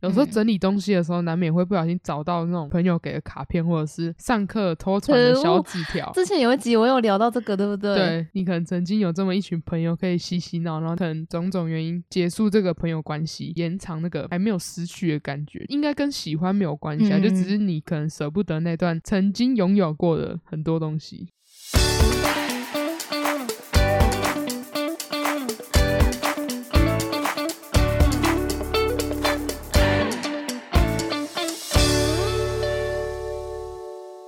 [0.00, 6.10] 有时候嗯整理东西的时候，难免会不小心找到那种朋友给的卡片，或者是上课偷传的小纸条。
[6.14, 21.28] 之前有一集我有聊到这个，对不对？，对你可能曾经有这么一群朋友可以嬉嬉闹，然后可能种种原因结束这个朋友关系，延长那个还没有失去的感觉，应该跟喜欢没有关系啊，嗯就只是你可能舍不得那段曾经拥有过的很多东西。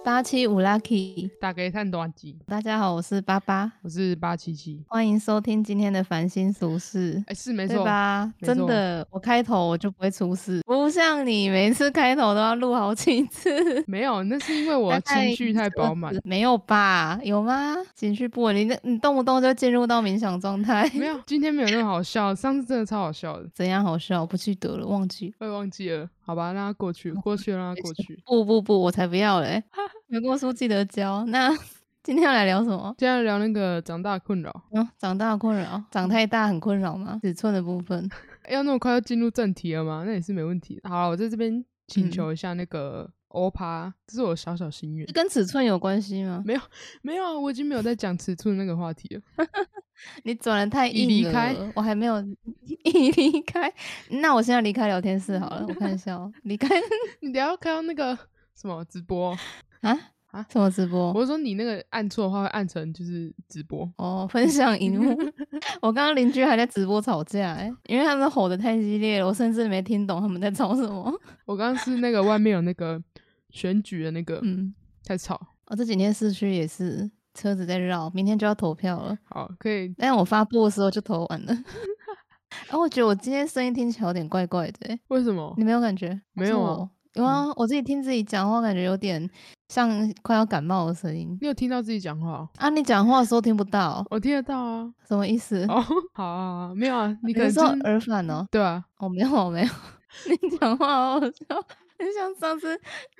[0.02, 7.22] 八七五 lucky，大概探短机，大家好，我是八八，我是八七七，欢迎收听今天的烦心俗事。
[7.26, 8.32] 哎，是没错，吧？
[8.40, 13.50] 真的，我开头我就不会出事，不像你每次开头都要录好几次。
[13.86, 17.20] 没有，那是因为我情绪太饱满，没有吧？
[17.22, 17.76] 有吗？
[17.94, 24.24] 情绪不稳，你那你动不动就进入到冥想状态，没有，今天没有那么好笑，上次真的超好笑的，怎样好笑？
[24.24, 25.34] 不记得了，忘记。
[25.38, 28.22] 我也忘记了，好吧，让它过去，过去让它过去。
[28.24, 29.62] 不不不，我才不要嘞！
[30.08, 31.24] 有过书记得交。
[31.26, 31.50] 那
[32.02, 32.94] 今天要来聊什么？
[32.98, 37.18] 现在聊那个长大困扰，嗯，长大困扰，长太大很困扰吗？
[37.22, 38.08] 尺寸的部分，
[38.48, 40.04] 要那么快要进入正题了吗？
[40.06, 40.88] 那也是没问题的。
[40.88, 45.12] 好了，我在这边请嗯求一下那个欧趴，这是我小小心愿这。
[45.12, 46.42] 跟尺寸有关系吗？
[46.44, 46.54] 没
[47.14, 49.22] 有啊，我已经没有在讲尺寸那个话题了。
[50.24, 52.20] 你转的太已硬了，离开我还没有
[52.84, 53.72] 已离开。
[54.08, 56.68] 那我现在离开聊天室好了，我看一下哦，离开
[57.20, 58.16] 你等一下看到那个
[58.54, 59.36] 什么直播，
[59.80, 59.98] 啊
[60.30, 61.12] 啊什么直播？
[61.12, 63.90] 我是说你那个按错的话会按成就是直播。
[63.96, 65.16] 哦，分享荧幕。
[65.82, 71.12] 我刚刚邻居还在直播吵架、欸，因为他们吼的太激烈了，我甚至没听懂他们在吵什么。
[71.46, 73.02] 我刚刚是那个外面有那个
[73.50, 75.40] 选举的那个嗯，在吵。
[75.66, 77.10] 我、这几天市区也是
[77.40, 79.16] 车子在绕，明天就要投票了。
[79.24, 81.52] 好，可以但我发布的时候就投完了。
[82.68, 85.64] 啊， 我觉得我今天声音听起来有点怪怪的、欸，为什么你？
[85.64, 86.20] 没有感觉？
[86.34, 89.28] 没有啊有啊，我自己听自己讲话，感觉有点
[89.68, 89.88] 像
[90.22, 92.48] 快要感冒的声音你有听到自己讲话哦？
[92.58, 92.68] 啊。
[92.70, 94.92] 你讲话的时候听不到，我听得到啊。
[95.08, 95.64] 什么意思？
[95.68, 95.82] 哦，
[96.14, 98.46] 好啊，没有啊，你可能就是耳返哦？
[98.50, 99.68] 对啊，哦，没有，我没有。
[100.42, 101.30] 你讲话好好笑，
[102.00, 102.78] 很像上次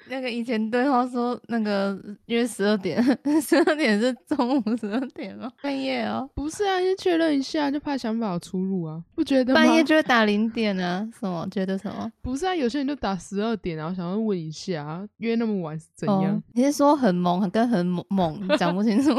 [0.08, 3.02] 那个以前对话说那个约十二点，
[3.42, 5.50] 十二点是中午十二点吗？
[5.62, 9.60] 半夜哦，不是啊，先确认一下，就怕想法有出入啊，不觉得吗？
[9.60, 11.06] 半夜就会打零点啊？
[11.18, 11.46] 什么？
[11.50, 12.10] 觉得什么？
[12.22, 16.34] 不是啊，有些人就打十二点，然后想要问一下，啊约那么晚是怎样？
[16.34, 16.42] 哦？
[16.54, 19.10] 你是说很猛跟很猛猛讲不清楚？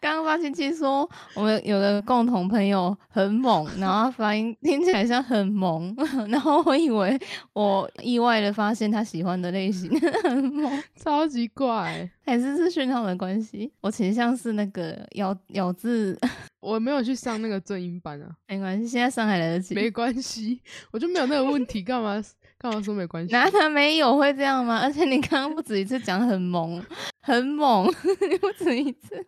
[0.00, 5.94] 刚刚八七七说我们有个共同朋友很猛，然后他发音听起来像很萌，
[6.28, 7.18] 然后我以为
[7.52, 9.90] 我意外的发现他喜欢的类型
[10.24, 12.10] 很猛，超级怪。
[12.24, 13.70] 还是是讯号的关系？
[13.80, 16.16] 我倾向是那个咬咬字，
[16.60, 19.74] 我没有去上那个正音班啊，没关系，现在上还来得及。
[19.74, 20.60] 没关系，
[20.92, 22.22] 我就没有那个问题，干嘛
[22.56, 23.32] 干嘛说没关系？
[23.32, 24.78] 那他没有会这样吗？
[24.78, 26.80] 而且你刚刚不止一次讲很萌，
[27.20, 27.86] 很猛，
[28.30, 29.26] 你不止一次，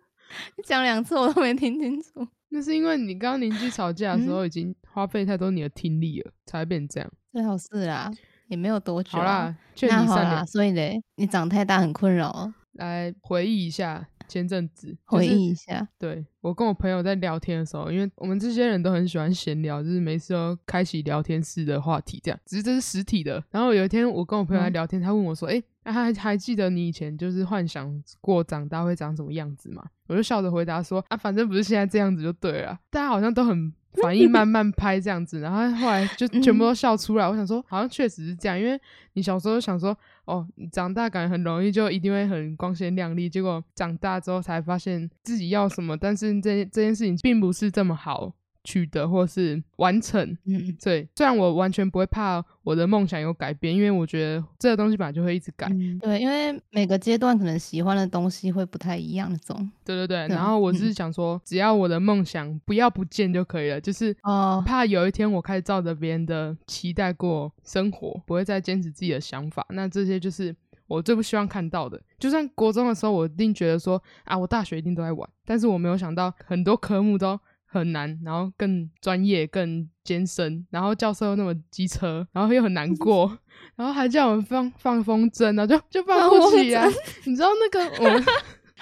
[0.56, 2.26] 你讲两次我都没听清楚。
[2.50, 7.10] 那是因为你刚刚邻居吵架的时嗯候，已经花费太多你的听力了，才会变成这样。
[7.32, 8.10] 最好是啦，
[8.48, 9.20] 也没有多久、啊。
[9.20, 15.88] 好啦，劝那好啦，你善良，所以嘞，你长太大很困扰哦，来回忆一下前阵子，回就是忆一下。
[15.98, 22.38] 对我跟我朋友在聊天的时候，因为我们这些人都很喜欢闲聊，就是没事都开启聊天室的话题，这样。
[22.44, 23.42] 只是这是实体的。
[23.50, 33.72] 然后有一天我跟我朋友在嗯聊天，他问我说：“诶，那还还记得你以前就是幻想过长大会长什么样子吗？”我就笑着回答说：“啊，反正不是现在这样子就对了啊。”大家好像都很
[34.02, 37.28] 反应慢慢拍这样子，然后后来就全部都笑出来。
[37.28, 38.80] 我想说，好像确实是这样，因为
[39.12, 48.32] 你小时候想说，哦，你长大感觉很容易就一定会很光鲜亮丽，结果长大之后才发现自己要什么，但是这这件事情并不是这么好
[48.64, 50.36] 取得或是完成。
[50.44, 55.68] 嗯对，虽然我完全不会怕我的梦想有改变，因为我觉得这个东西本来就会一直改。
[55.70, 59.56] 嗯，对，因为每个阶段可能喜欢的东西会不太一样那种。
[59.84, 69.66] 对对对，对然后我是想说，只要我的梦想不要不见就可以了，就是哦，怕有一天我开始照着别人的期待过生活，不会再坚持自己的想法。
[69.70, 70.54] 那这些就是
[70.86, 72.00] 我最不希望看到的。
[72.18, 77.38] 就算国中的时候，我一定觉得说啊，我大学一定都在玩，但是我没有想到很多科目都
[77.72, 83.38] 很难，然后更专业、更艰深，然后教授又那么机车，然后又很难 过，
[83.76, 86.86] 然后还叫我们放放风筝，然后就就放不起来。
[87.24, 88.24] 你知道那个我们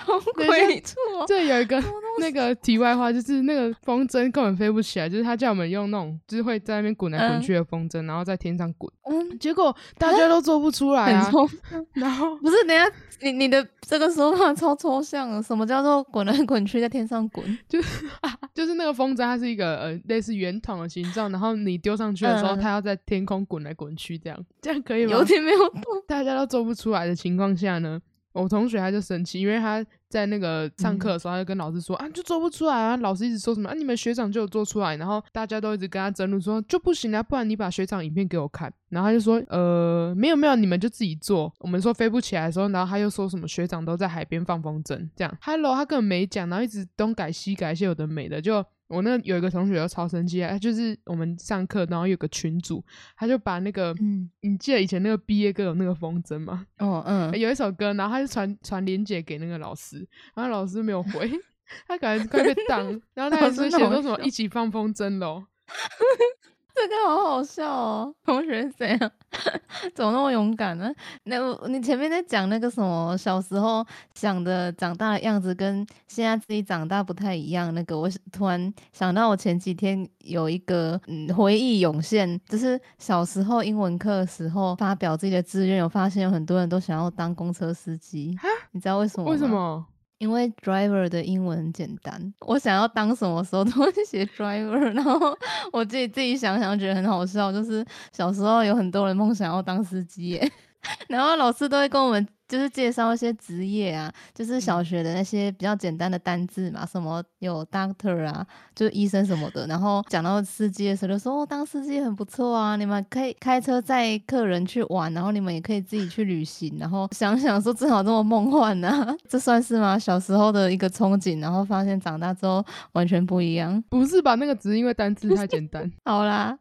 [0.05, 1.25] 好等一下鬼畜哦！
[1.27, 1.83] 这有一个
[2.19, 11.31] 那个题外话，就是那个风筝根本飞不起来，就是他叫我们用那种就是会在那边滚来滚去的风筝，然后在天上滚，嗯，结果大家都做不出来啊
[11.95, 12.57] 然后不是？
[12.65, 12.91] 等下，
[13.23, 15.43] 你你的这个说法超抽象的。
[15.43, 17.45] 什么叫做滚来滚去在天上滚？
[17.69, 18.05] 就是
[18.55, 25.13] 就是那个风筝，它是一个呃类似圆筒的形状，然后你丢上去的时候，嗯它要在天空滚来滚去，这样这样可以吗？
[25.13, 25.83] 有点没有懂。
[26.07, 28.01] 大家都做不出来的情况下呢，
[28.33, 32.97] 我同学他就生气，因为他在那个上课的时候，他就跟老师说、啊，就做不出来啊。
[32.99, 38.73] 老师一直说什么啊，你们学长就有做出来，然后大家都一直跟他争论说就不行啊，不然你把学长影片给我看。
[38.89, 41.53] 然后他就说呃没有没有，你们就自己做。
[41.59, 48.65] 我们说飞不起来的时候，然后他又说什么学长都在海边放风筝，这样 Hello 他根本没讲，然后一直东改西改，一些有的没的就。
[48.91, 52.85] 我那个有一个同学就超生气啊，就是我们上课，然后有个群主，
[53.17, 56.67] 他就把那个，嗯，你记得以前那个毕业歌有那个风筝吗？
[56.79, 61.31] 哦，嗯，有一首歌，然后他就传传链接给那个老师，然后老师没有回，
[61.87, 62.85] 他感觉快被 挡，
[63.15, 65.45] 然后他还老师说写说什么一起放风筝喽，
[66.89, 68.99] 这个好好笑哦，同学是怎样？
[69.95, 70.93] 怎么那么勇敢呢？
[71.25, 73.85] 那我你前面在讲那个什么小时候
[74.15, 77.73] 想的长大的样子，跟现在自己长大不太一样。
[77.75, 88.37] 那个我突然想到，我前几天有一个嗯回忆涌现，就是小时候英文课的时候发表自己的志愿，有发现有很多人都想要当公车司机。
[88.73, 89.31] 你知道为什么吗？
[89.31, 89.49] 为什？
[89.49, 89.87] 么？
[90.21, 95.19] 因为 driver 的英文很简单，我想要当什么时候都会写 driver，然后
[95.73, 97.83] 我自己自己想想觉得很好笑，就是
[98.13, 100.53] 小时候有很多人梦想要当司机耶，
[101.09, 108.45] 然后老师都会跟我们就是介绍一些职业啊，就是小学的那些比较简单的单字嘛，什么有 doctor 啊，
[108.75, 119.97] 就是医生什么的，然后讲到司机的时候就说哦，当司机很不错啊，你们可以开车载客人去玩，然后你们也可以自己去旅行，然后想想说正好这么梦幻呢、 这算是吗？
[119.97, 123.81] 小时候的一个憧憬，然后发现长大之后完全不一样。
[123.89, 124.35] 不是吧？
[124.35, 126.59] 那个只是因为单字太简单， 好啦，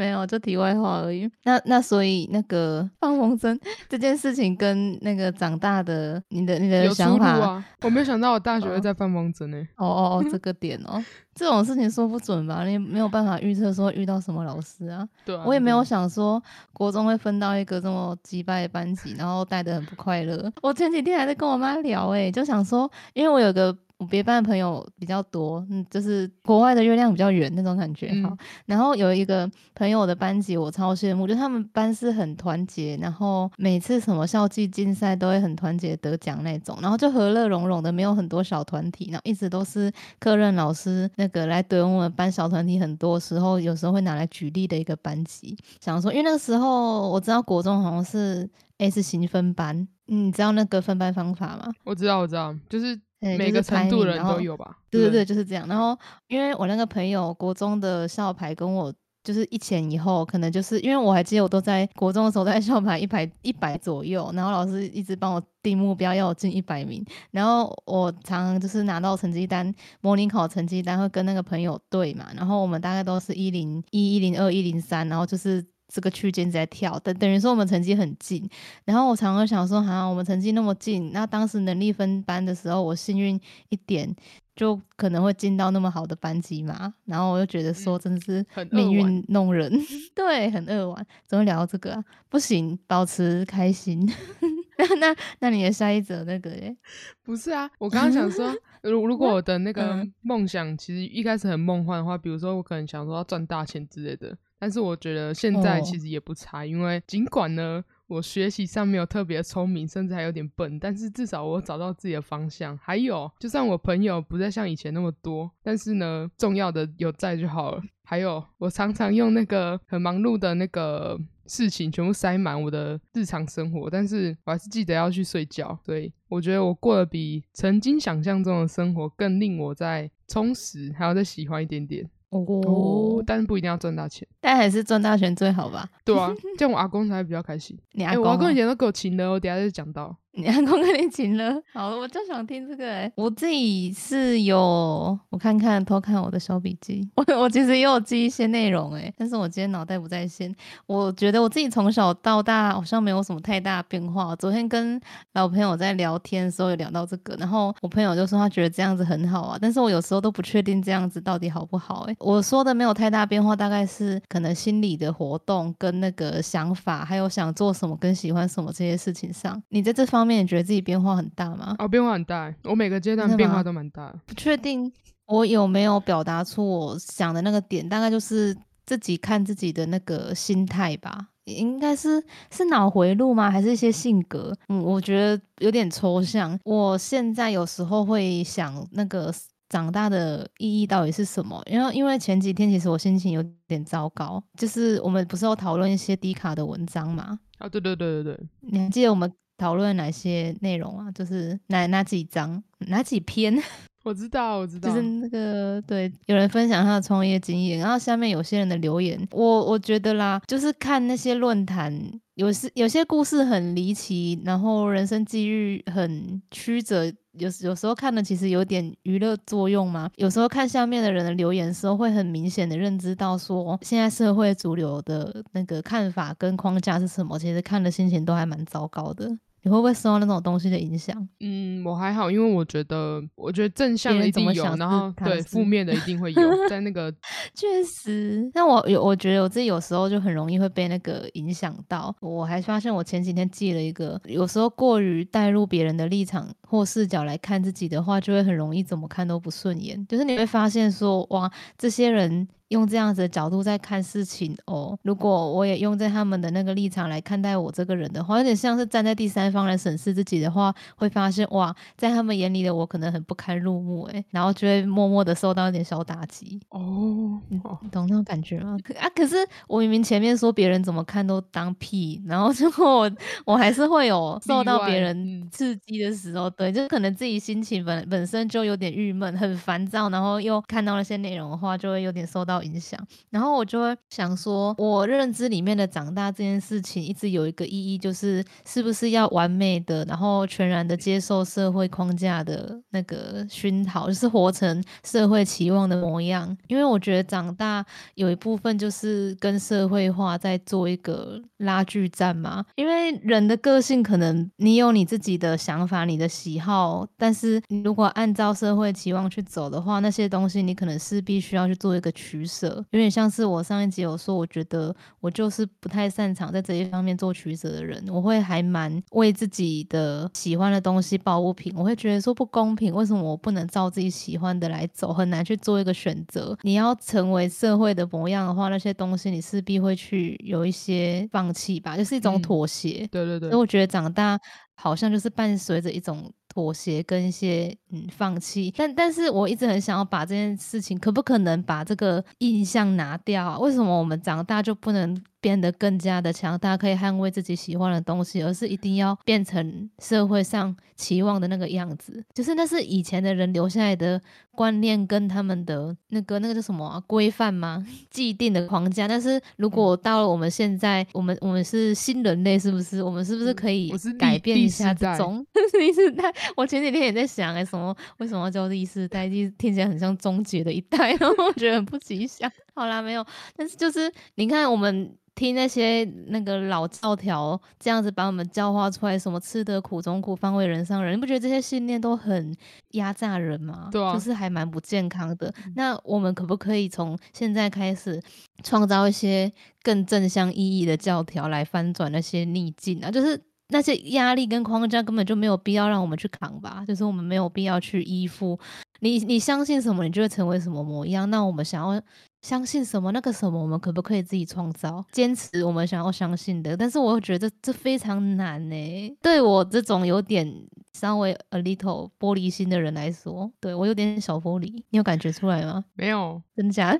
[0.00, 1.30] 没有，就题外话而已。
[1.44, 7.64] 那那所以那个放风筝这件事情跟那个长大的你的你的想法，啊！
[7.82, 11.04] 我没有想到我大学会哦在放风筝呢、哦哦哦，这 个点哦，
[11.34, 12.64] 这种事情说不准吧？
[12.64, 15.06] 你没有办法预测说遇到什么老师啊。
[15.26, 16.42] 对啊，我也没有想说
[16.72, 20.50] 国中会分到一个这么击败的班级，然后带的很不快乐。
[20.62, 28.08] 我前几天还在跟我妈聊、欸，就想说，因为我有个我别班的朋友比较多，嗯，就是国外的月亮比较圆那种感觉。
[28.22, 45.54] 哈嗯，然后有一个朋友的班级，我超羡慕，就他们班是很团结，然后每次什么校际竞赛都会很团结得奖那种，然后就和乐融融的，没有很多小团体，然后一直都是科任老师那个来怼我们班小团体很多时候，有时候会拿来举例的一个班级。
[45.78, 48.48] 想说，因为那个时候我知道国中好像是
[48.78, 49.76] S 型分班，
[50.08, 51.70] 嗯你知道那个分班方法吗？
[51.84, 54.78] 我知道，我知道，就是对每个程度人都有吧？
[54.90, 55.68] 对对对，就是这样。
[55.68, 55.96] 然后
[56.28, 75.64] 因为我那个朋友国中的校牌跟我就是一前一后，可能就是因为我还记得我都在国中的时候都在校牌一百一百左右，然后老师一直帮我定目标要我进一百名，然后我常常就是拿到成绩单，模拟考成绩单会跟那个朋友对嘛，然后我们大概都是一零一、一零二、一零三，然后就是。
[75.92, 78.48] 这个区间在跳，等等于说我们成绩很近，
[78.84, 83.38] 然后我常常想说，好像我们成绩那么近，那当时能力分班的时候，我幸运
[83.70, 84.14] 一点，
[84.54, 86.94] 就可能会进到那么好的班级嘛。
[87.04, 89.72] 然后我就觉得说，真的是很命运弄人，
[90.14, 91.06] 对，很扼腕。
[91.26, 92.04] 怎么聊到这个啊？
[92.28, 94.08] 不行，保持开心。
[94.80, 96.74] 那那那你的下一则那个耶，
[97.22, 98.50] 不是啊，我刚刚想说，
[98.82, 112.76] 如如果我的那个嗯梦想其实一开始很梦幻的话，比如说我可能想说要赚大钱之类的，但是我觉得现在哦其实也不差，因为尽管呢我学习上没有特别聪明，甚至还有点笨，但是至少我找到自己的方向。
[112.78, 117.82] 还有，就算我朋友不再像以前那么多，但是呢，重要的有在就好了。
[118.04, 125.78] 还有，我常常用那个很忙碌的那个事情全部塞满我的日常生活，但是我还是记得要去睡觉。
[125.86, 135.88] 所以我觉得我过得比曾经想象中的生活更令我在充实，还要再喜欢一点点哦哦，但是不一定要赚大钱，但还是赚大钱最好吧？
[136.04, 137.76] 对啊， 这样我阿公才会比较开心。
[137.80, 140.16] 哎、你阿公、我阿公以哦，前都给我请的，我等下就讲到。
[140.32, 150.54] 你阿 公跟你请了，好，我就想听这个哎、我自己是有，我看看偷看我的小笔记， 我我其实也有记一些内容哎、但是我今天脑袋不在线。
[150.86, 154.34] 我觉得我自己从小到大好像没有什么太大变化。
[154.36, 155.00] 昨天跟
[155.32, 171.74] 老朋友在聊天的时候有聊到这个，然后我朋友就说他觉得这样子很好啊，但是我有时候都不确定这样子到底好不好哎、我说的没有太大变化，大概是可能心理的活动跟那个想法，还有想做什么跟喜欢什么这些事情上，你在这方方面，你觉得自己变化很大吗？
[171.78, 174.14] 哦，变化很大，我每个阶段变化都蛮大。
[174.26, 174.92] 不确定
[175.26, 181.28] 我有没有表达出我想的那个点，大概就是自己看自己的那个心态吧。
[181.44, 182.22] 应该是
[182.52, 183.50] 是脑回路吗？
[183.50, 184.54] 还是一些性格？
[184.68, 186.56] 嗯，我觉得有点抽象。
[186.64, 189.34] 我现在有时候会想，那个
[189.68, 191.60] 长大的意义到底是什么？
[191.66, 197.38] 因为因为前几天其实我心情有点糟糕，就是我们不是有讨论一些低卡的文章嘛？
[197.58, 201.12] 啊，对对对对对，你还记得我们讨论哪些内容啊？
[201.12, 203.54] 就是哪哪几章，哪几篇？
[204.02, 211.94] 我知道，我知道，就是那个对，有人分享他的创业经验，然后下面有些人的留言，我我觉得啦，就是看那些论坛，
[212.36, 220.08] 有时有些故事很离奇，然后人生际遇很曲折，有有时候看的其实有点娱乐作用嘛。
[220.16, 229.30] 有时候看下面的人的留言时候，会很明显的认知到说，现在社会主流的那个看法跟框架是什么，其实看的心情都还蛮糟糕的。
[229.62, 231.28] 你会不会受到那种东西的影响？
[231.40, 237.12] 嗯，我还好，因为我觉得，我觉得正向的一定有，然后对负面的一定会有， 在那个
[237.54, 238.50] 确实。
[238.54, 242.14] 那我有，我觉得我自己有时候就很容易会被那个影响到。
[242.20, 250.06] 我还发现我前几天记了一个，有时候过于带入别人的立场或视角来看自己的话，就会很容易怎么看都不顺眼。
[250.06, 252.48] 就是你会发现说，哇，这些人。
[252.70, 267.40] 用这样子的角度在看事情哦，如果我也用在他们的那个立场来看待我这个人的话，有点像是站在第三方来审视自己的话，会发现哇，在他们眼里的我可能很不堪入目诶，然后就会默默的受到一点小打击哦，
[267.80, 268.76] 你懂那种感觉吗？
[268.98, 269.36] 啊，可是
[269.68, 273.10] 我明明前面说别人怎么看都当屁，然后最后我
[273.44, 282.98] 我还是会有 受到别人刺激的时候，对，就是可能自己心情本本身就有点郁闷、很烦躁，然后又看到那些内容的话，就会有点受影响，
[283.30, 296.56] 然后我就会想说，我认知里面的长大这件事情，一直有一个意义，就是是不是要完美的，然后全然的接受社会框架的那个熏陶，就是活成社会期望的模样。
[296.68, 302.64] 因为我觉得长大有一部分就是跟社会化在做一个拉锯战嘛。
[302.76, 312.84] 因为人的个性可能你有你自己的想法、你的喜好，但是如果按照社会期望去走的话，那些东西你可能是必须要去做一个取舍。
[312.90, 318.04] 有点像是我上一集有说，我觉得我就是不太擅长在这一方面做取舍的人。
[318.08, 325.12] 我会还蛮为自己的喜欢的东西抱不平，我会觉得说不公平，为什么我不能照自己喜欢的来走？
[325.12, 326.56] 很难去做一个选择。
[326.62, 333.08] 你要成为社会的模样的话，那些东西你势必会去有一些放弃吧，就是一种妥协。
[333.12, 334.38] 对对对，所以我觉得长大
[334.74, 336.32] 好像就是伴随着一种。
[336.52, 343.46] 妥协跟一些嗯放弃，但但是我一直很想要把这件事情，可不可能把这个印象拿掉？
[343.46, 345.16] 啊为什么我们长大就不能？
[345.40, 352.22] 变得更加的强大，可以捍卫自己喜欢的东西，而是一定要变成社会上期望的那个样子。
[352.34, 354.20] 就是那是以前的人留下来的
[354.52, 357.86] 观念跟他们的那个那个叫什么规范吗？
[358.10, 359.08] 既定的框架。
[359.08, 363.02] 但是如果到了我们现在，我们我们是新人类，是不是？
[363.02, 365.44] 我们是不是可以改变一下这种
[365.78, 366.30] 历史代？
[366.56, 369.26] 我前几天也在想，哎，什么为什么要叫历史代？
[369.56, 372.50] 听起来很像终结的一代，然 后我觉得很不吉祥。
[372.74, 373.24] 好啦，没有，
[373.56, 375.16] 但是就是你看我们。
[375.40, 382.54] 听那些那个老教条这样子把我们教化出来，什么吃得苦中苦，方为人上人，你不觉得这些信念都很
[382.90, 383.88] 压榨人吗？
[383.90, 385.50] 对啊，就是还蛮不健康的。
[385.74, 388.20] 那我们可不可以从现在开始
[388.62, 389.50] 创造一些
[389.82, 393.10] 更正向意义的教条来翻转那些逆境啊？
[393.10, 393.40] 就是
[393.70, 396.84] 那些压力跟框架根本就没有必要让我们去扛吧？
[396.86, 398.58] 就是我们没有必要去依附
[399.00, 401.28] 你，你相信什么，你就会成为什么模样。
[401.30, 402.00] 那我们想要。
[402.42, 403.12] 相信什么？
[403.12, 405.04] 那个什么，我们可不可以自己创造？
[405.12, 406.74] 坚持我们想要相信的。
[406.74, 409.16] 但是我觉得这非常难呢。
[409.20, 410.50] 对我这种有点
[410.94, 414.72] 稍微 a little 玻璃心的人来说，对我有点小玻璃。
[414.88, 415.84] 你有感觉出来吗？
[415.92, 416.98] 没有，真假？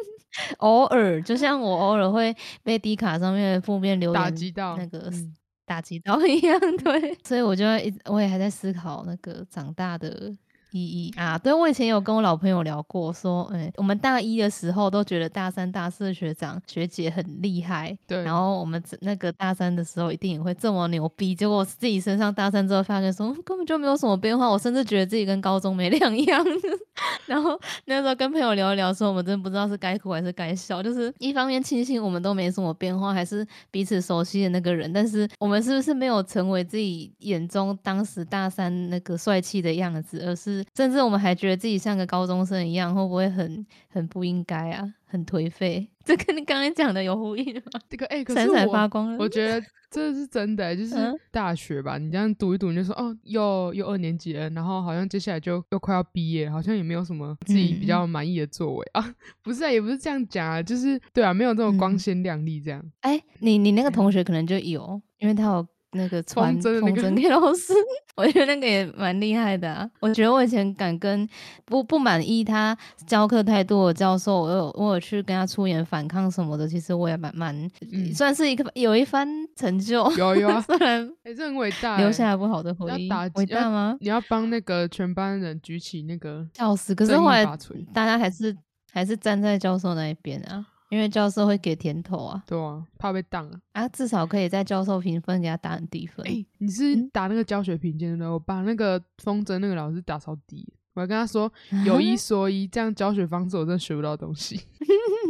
[0.60, 5.12] 偶尔，就像我偶尔会被低卡上面负面留言打击到，那个
[5.70, 6.58] 打击到一样。
[6.78, 10.34] 对，所以我就一直，我也还在思考那个长大的。
[10.72, 26.44] 意义啊，对我以前有跟我老朋友聊过，说，哎，我们大一的时候都觉得大三、大四的学长学姐很厉害，对，然后我们那个大三的时候一定也会这么牛逼，结果自己身上大三之后发现说根本就没有什么变化，我甚至觉得自己跟高中没两样。
[27.26, 40.59] 然后那时候跟朋友聊一聊，说我们真的不知道是该哭还是该笑，就是一方面庆幸我们都没什么变化，还是彼此熟悉的那个人，但是我们是不是没有成为自己眼中当时大三那个帅气的样子，而是。
[40.76, 44.94] 甚至我们还觉得自己像个高中生一样，会不会很很不应该啊？
[45.06, 45.88] 很颓废？
[46.04, 47.62] 这跟你刚才讲的有呼应吗？
[47.88, 49.16] 这个哎，闪闪发光。
[49.18, 62.80] 我觉得这是真的欸、就 是嗯大学吧，你这样读一读，你就说哦，又又二年级了，然后好像接下来就又快要毕业，好像也没有什么自己比嗯较满意的作为、 啊，不是啊，也不是这样讲啊，就是对啊，没有这么光嗯鲜亮丽这样。
[63.00, 67.72] 哎、你你那个同学可能就有，因为他有那个传风筝的那个风筝给老师，
[68.16, 69.90] 我觉得那个也蛮厉害的啊。
[70.00, 71.28] 我觉得我以前敢跟
[71.64, 77.56] 不不满意他教课态度的教授，我有我有去跟他出言反抗什么的，其实我也蛮蛮、
[77.90, 83.96] 嗯算是一个有一番成就，有有啊， 虽然也是很伟大、留欸，下来不好的回忆，伟大吗？
[84.00, 86.94] 你要帮那个全班人举起那个笑死！
[86.94, 87.44] 可是后来，
[87.92, 88.56] 大家还是
[88.92, 93.60] 还是站在教授那一边啊，因为教授会给甜头啊，对啊，怕被当啊。
[93.72, 96.26] 啊，至少可以在教授评分给他打很低分。
[96.28, 98.28] 哎、你是嗯打那个教学评鉴对不对？
[98.28, 101.50] 我把那个风筝那个老师打超低，我还跟他说
[101.86, 104.60] 有一说一，这样教学方式我真的学不到东西。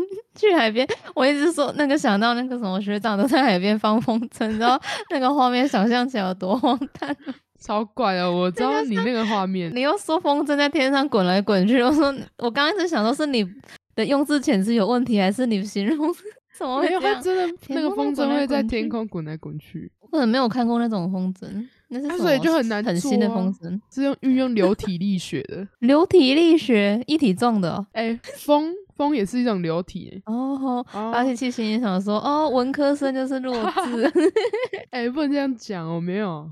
[0.37, 7.15] 去海边，我一直说那个想到那个什么学长都在海边放风筝，你知道 那个画面想象起来有多荒诞。
[7.61, 12.07] 超怪哦，我知道你那个画面，你又说风筝在天上滚来滚去，我说
[12.39, 13.45] 我刚刚一直想说是你
[14.01, 16.13] 的用字遣词有问题，还是你形容
[16.57, 17.15] 怎么会没有，这样？
[17.17, 21.47] 它真的那个风筝会在天空滚来滚去，我可能没有看过那种风筝，
[21.89, 25.67] 那是什啊所以么就很难很新的风筝，是用运用流体力学的。
[25.81, 27.87] 流体力学一体重的哦。
[27.93, 30.23] 哎、风风也是一种流体、欸。
[30.27, 33.55] 哦，吼，而且其心里想说，哦，文科生就是弱
[33.87, 34.13] 智，
[34.93, 36.47] 哎、不能这样讲哦，没有，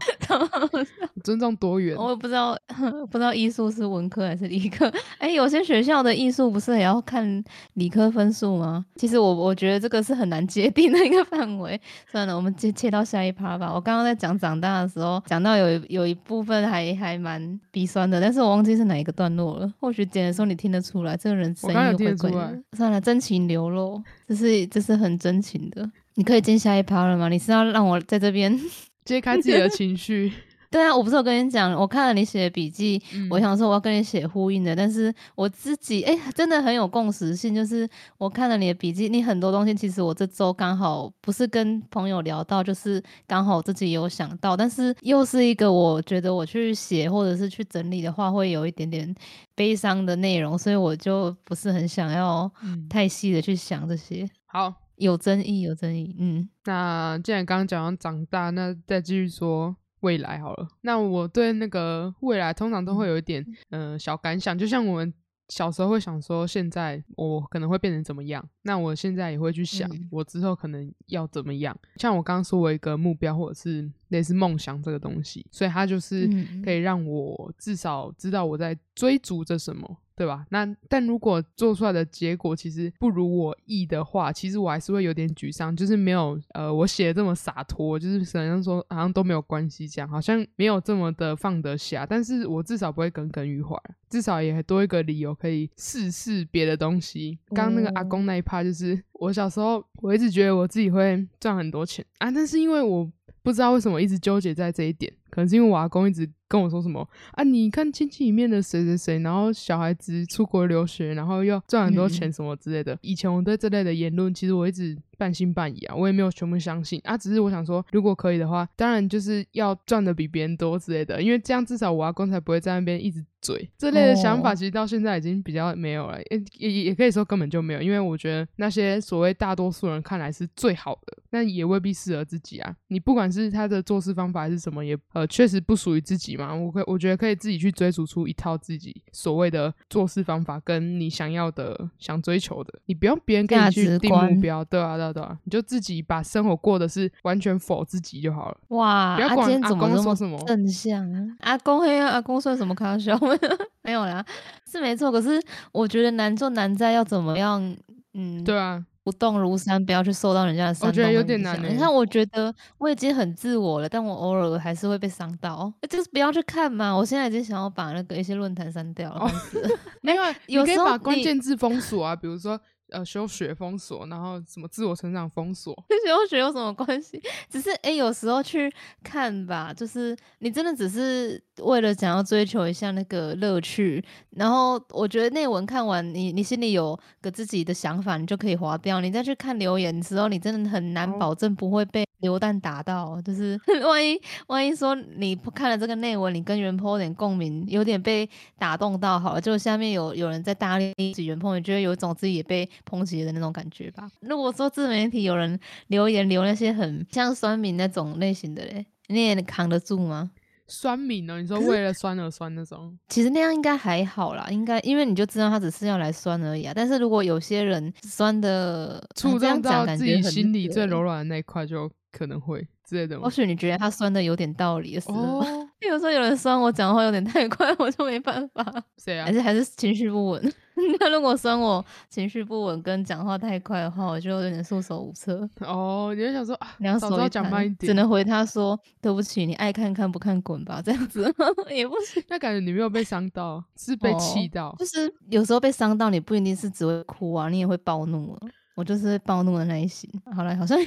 [1.22, 1.94] 尊重多元。
[1.94, 2.56] 我也不知道，
[3.10, 4.90] 不知道艺术是文科还是理科。
[5.18, 8.82] 哎、有些学校的艺术不是也要看理科分数吗？
[8.96, 11.78] 其实我我觉得这个是很难界定的一个范围。
[12.10, 13.70] 算了，我们切切到下一趴吧。
[13.74, 19.70] 我刚刚在讲长大的时候，讲到有一有一部分还还蛮鼻酸的，但是我忘记是哪一个段落了。
[19.78, 22.37] 或许剪的时候你听得出来，这个人声音又怪怪听得出
[22.76, 25.90] 算了，真情流露，这是这是很真情的。
[26.14, 27.28] 你可以进下一趴了吗？
[27.28, 28.58] 你是要让我在这边？
[29.04, 30.30] 揭开自己的情绪，
[30.70, 33.26] 对啊，我不是有跟你讲，我看了你写的笔记，嗯。
[33.30, 49.14] 我想说我要跟你写呼应的，但是我自己哎、真的很有共识性，就是我看了你的笔记，你很多东西其实我这周刚好不是跟朋友聊到，就是刚好我自己有想到，但是又是一个我觉得我去写或者是去整理的话，会有一点点
[49.54, 54.74] 悲伤的内容，所以我就不是很想要嗯，太细的去想这些，好。
[54.98, 56.48] 有争议，有争议，嗯。
[56.64, 60.68] 那既然刚刚讲到长大，那再继续说未来好了。
[60.82, 65.12] 那我对那个未来通常都会有一点嗯、呃小感想，就像我们
[65.48, 71.74] 小时候会想说，现在我可能会变成怎么样，那我现在也会去想嗯我之后可能要怎么样。
[71.96, 79.96] 像我刚刚说我一个目标或者是类似梦想这个东西，所以它就是嗯可以让我至少知道我在追逐着什么。
[80.18, 80.44] 对吧？
[80.50, 92.04] 那但如果做出来的结果其实不如我意的话，其实我还是会有点沮丧，就是没有呃我写的这么洒脱，就是好像说好像都没有关系这样，好像没有这么的放得下。
[92.04, 93.76] 但是我至少不会耿耿于怀，
[94.10, 97.38] 至少也多一个理由可以试试别的东西。
[97.50, 103.08] 刚刚那个阿哦公那一趴，就是我小时候我一直觉得我自己会赚很多钱啊，但是因为我
[103.42, 112.98] 不知道为什么一直纠结在这一点，可能是因为我阿公一直跟我说什么啊，你看亲戚里面的谁谁谁，然后小孩子出国留学，然后又赚很多嗯钱什么之类的。
[113.02, 123.68] 以前我对这类的言论，其实我一直半信半疑啊，我也没有全部相信啊，只是我想说，如果可以的话，当然就是要赚的比别人多之类的，因为这样至少我阿公才不会在那边一直嘴。
[123.76, 132.74] 这类的想法哦其实到现在已经比较没有了，也也也可以说根本就没有，因为我觉得那些所谓大多数人看来是最好的，那也未必适合自己啊。
[132.88, 136.54] 你不管是他的做事方法还是什么，也呃确实不属于自己嘛。
[136.54, 142.72] 我可我觉得可以自己去追逐出一套自己所谓的做事方法，跟你想要的、想追求的。
[142.86, 148.56] 你不用别人给你去定目标，对啊，对啊，对啊，你就自己把生活过的是完全否自己就好了。
[148.68, 151.26] 哇，不要管阿怎么这么公说什么正向啊？
[151.40, 153.18] 阿公黑啊，阿公算什么开玩笑？
[153.82, 154.24] 没有啦，
[154.70, 155.10] 是没错。
[155.10, 155.42] 可是
[155.72, 157.76] 我觉得难做难在要怎么样，
[158.14, 166.94] 嗯，对啊，不动如山，不要去受到人家的煽觉得有点难欸你看，我觉得我已经很自我了，但我偶尔还是会被伤到，欸就是不要去看嘛。
[166.94, 175.74] 我现在已经想要把那个一些论坛删掉了，哦烦死了 另外， 你可以有时候把关你键字封锁啊，比如说呃休学封锁，然后什么自我成长封锁。
[175.88, 177.20] 跟 休学有什么关系？
[177.50, 178.72] 只是诶、有时候去
[179.02, 189.00] 看吧，就是你真的只是为了想要追求一下那个乐趣，然后我觉得内文看完，你你心里有个自己的想法，你就可以划掉。
[189.00, 198.28] 你再去看留言的时候，你真的很难哦保证不会被流弹打到，就是 万一万一说你看了这个内文，你跟原 po 有点共鸣，有点被
[198.58, 204.10] 打动到，好了，就下面有有人在大力指原 po，你觉得有一种自己也被抨击的那种感觉吧？
[204.20, 210.30] 如果说自媒体有人留言留那些很像酸民那种类型的嘞，你也扛得住吗？
[210.70, 211.40] 酸敏呢？
[211.40, 212.94] 你说为了酸而酸那种？
[213.08, 216.74] 其实那样应该还好啦，应该因为你就知道他只是要来酸而已啊。
[216.76, 223.28] 但是如果有些人酸的触动到自己心里最柔软，软的那一块，就可能会之类的或？
[223.30, 225.44] 许你觉得他酸的有点道理的时候，
[225.88, 228.64] 有时候有人酸我讲话有点太快， 我就没办法，
[228.96, 229.32] 谁 啊还？
[229.32, 230.52] 是还是情绪不稳。
[231.00, 235.48] 那如果酸我情绪不稳跟讲话太快的话，我就有点束手无策。
[235.60, 241.22] 哦，你就想说啊，两手一摊讲慢一点，只能回他说对不起，你爱看看不看滚吧，这样子
[241.68, 242.22] 也不行。
[242.28, 244.76] 那感觉你没有被伤到，是被气哦到。
[244.78, 248.38] 就是有时候被伤到，你不一定是只会哭啊，你也会暴怒啊。
[248.78, 250.08] 我就是暴怒的那一型。
[250.36, 250.84] 好了，好像你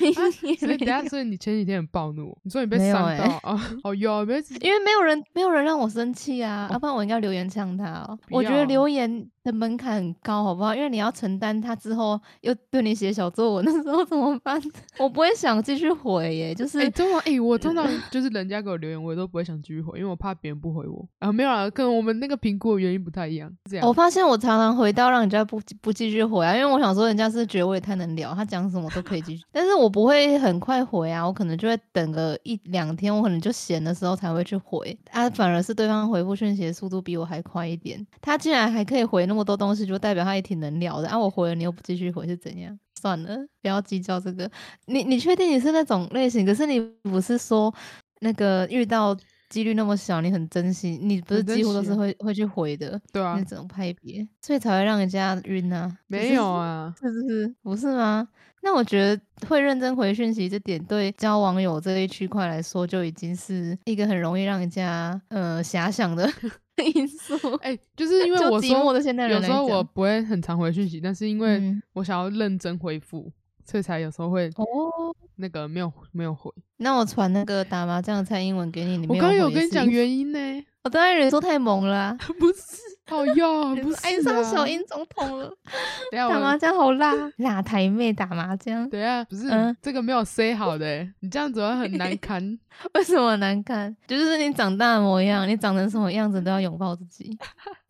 [0.48, 4.36] 也所以等下，所以你前几天很暴怒，你说你被伤到欸哦，哦有没？
[4.62, 8.18] 因为没有人没有人让我生气啊，要、不然我应该留言呛他哦。
[8.30, 10.74] 我觉得留言的门槛很高，好不好？
[10.74, 14.58] 因为你要承担他之后又对你写小作文的时候怎么办？
[14.98, 21.30] 我不会想继续回耶，就是、哎、通常哎、我通常就是人家给我留言，我都不会想继续回，因为我怕别人不回我啊。
[21.30, 23.86] 没有啊，跟我们那个评估的原因不太一样，这样。
[23.86, 42.78] 我发现我常常回到让人家不不继续回啊，因为我想说人家是觉得我也太能聊，他讲什么都可以继续， 但是我不会很快回啊，我可能就会等个一两天，我可能就闲的时候才会去回啊，反而是对方回复讯息的速度比我还快一点，他竟然还可以回那么多东西，就代表他也挺能聊的啊，我回了你又不继续回是怎样？
[43.02, 44.50] 算了，不要计较这个。
[44.86, 46.46] 你你确定你是那种类型？
[46.46, 47.74] 可是你不是说
[48.20, 49.18] 那个遇到
[49.52, 53.00] 几率那么小，你很珍惜，你不是几乎都是会会去回的。
[53.12, 55.94] 对啊那，种派别，所以才会让人家晕啊。
[56.08, 57.56] 没有，啊，是不是？
[57.62, 58.28] 不是吗？
[58.64, 66.32] 那我觉得会认真回讯息，这点对交网友这一区块来说，就已经是一个很容易让人家呃遐想的
[66.96, 67.36] 因素。
[67.58, 73.32] 哎、就是因为就我说寂寞的现代人来有时候我不会很常回讯息，但是因为嗯我想要认真回复，
[73.66, 74.66] 所以才有时候会哦，
[75.36, 76.52] 那个没有没有回。
[76.78, 80.40] 那我传那个打麻将的蔡英文给你，你我没刚刚有跟你讲原因呢，
[80.84, 85.46] 我当然人说太猛了、啊， 不是，好哟， 不是爱上小啊英总统了，
[86.12, 92.60] 等下 打麻将好辣，辣台妹打麻将，等一下，不是、嗯这个没有 say 好的欸，你这样子会很难堪。
[92.96, 93.96] 为什么难堪？
[94.08, 97.38] 就是你长大的模样，你长成什么样子都要拥抱自己。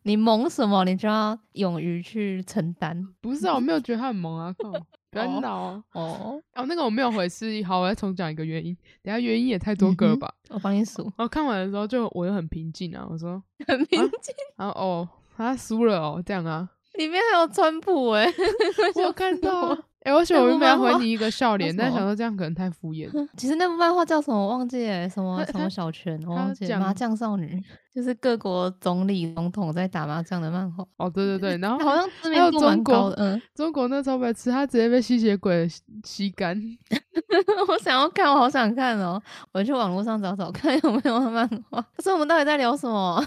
[0.04, 3.06] 你萌什么，你就要勇于去承担。
[3.20, 4.70] 不是啊，我没有觉得他很萌啊，靠，
[5.10, 5.84] 不要哦闹哦。
[5.92, 8.76] 哦，哦，那个我没有回是好，我再重讲一个原因。
[9.02, 10.32] 等下原因也太多个了吧？
[10.50, 14.34] 我帮你数，然后看完的时候就我又很平静啊，我说， 很平静。
[14.56, 18.26] 然后哦，他输了哦，这样啊，里面还有川普哎、
[18.96, 23.08] 我有看到 哎、我想我那部原本要回你一个 笑脸，但为什么想说这样可能太敷衍。
[23.36, 26.80] 其实那部漫画叫什么我忘记了，什么 什么小泉，我他忘记了。
[26.80, 27.62] 麻将少女
[27.94, 33.16] 就是各国总理、总统在打麻将的漫画，哦，对对对，然后好像知还有名度蛮中国高的。
[33.18, 35.68] 嗯，中国那超白痴，他直接被吸血鬼
[36.04, 36.58] 吸干。
[37.68, 39.22] 我想要看，我好想看哦！
[39.52, 41.82] 我去网络上找找看有没有漫画。
[41.94, 43.22] 可是我们到底在聊什么？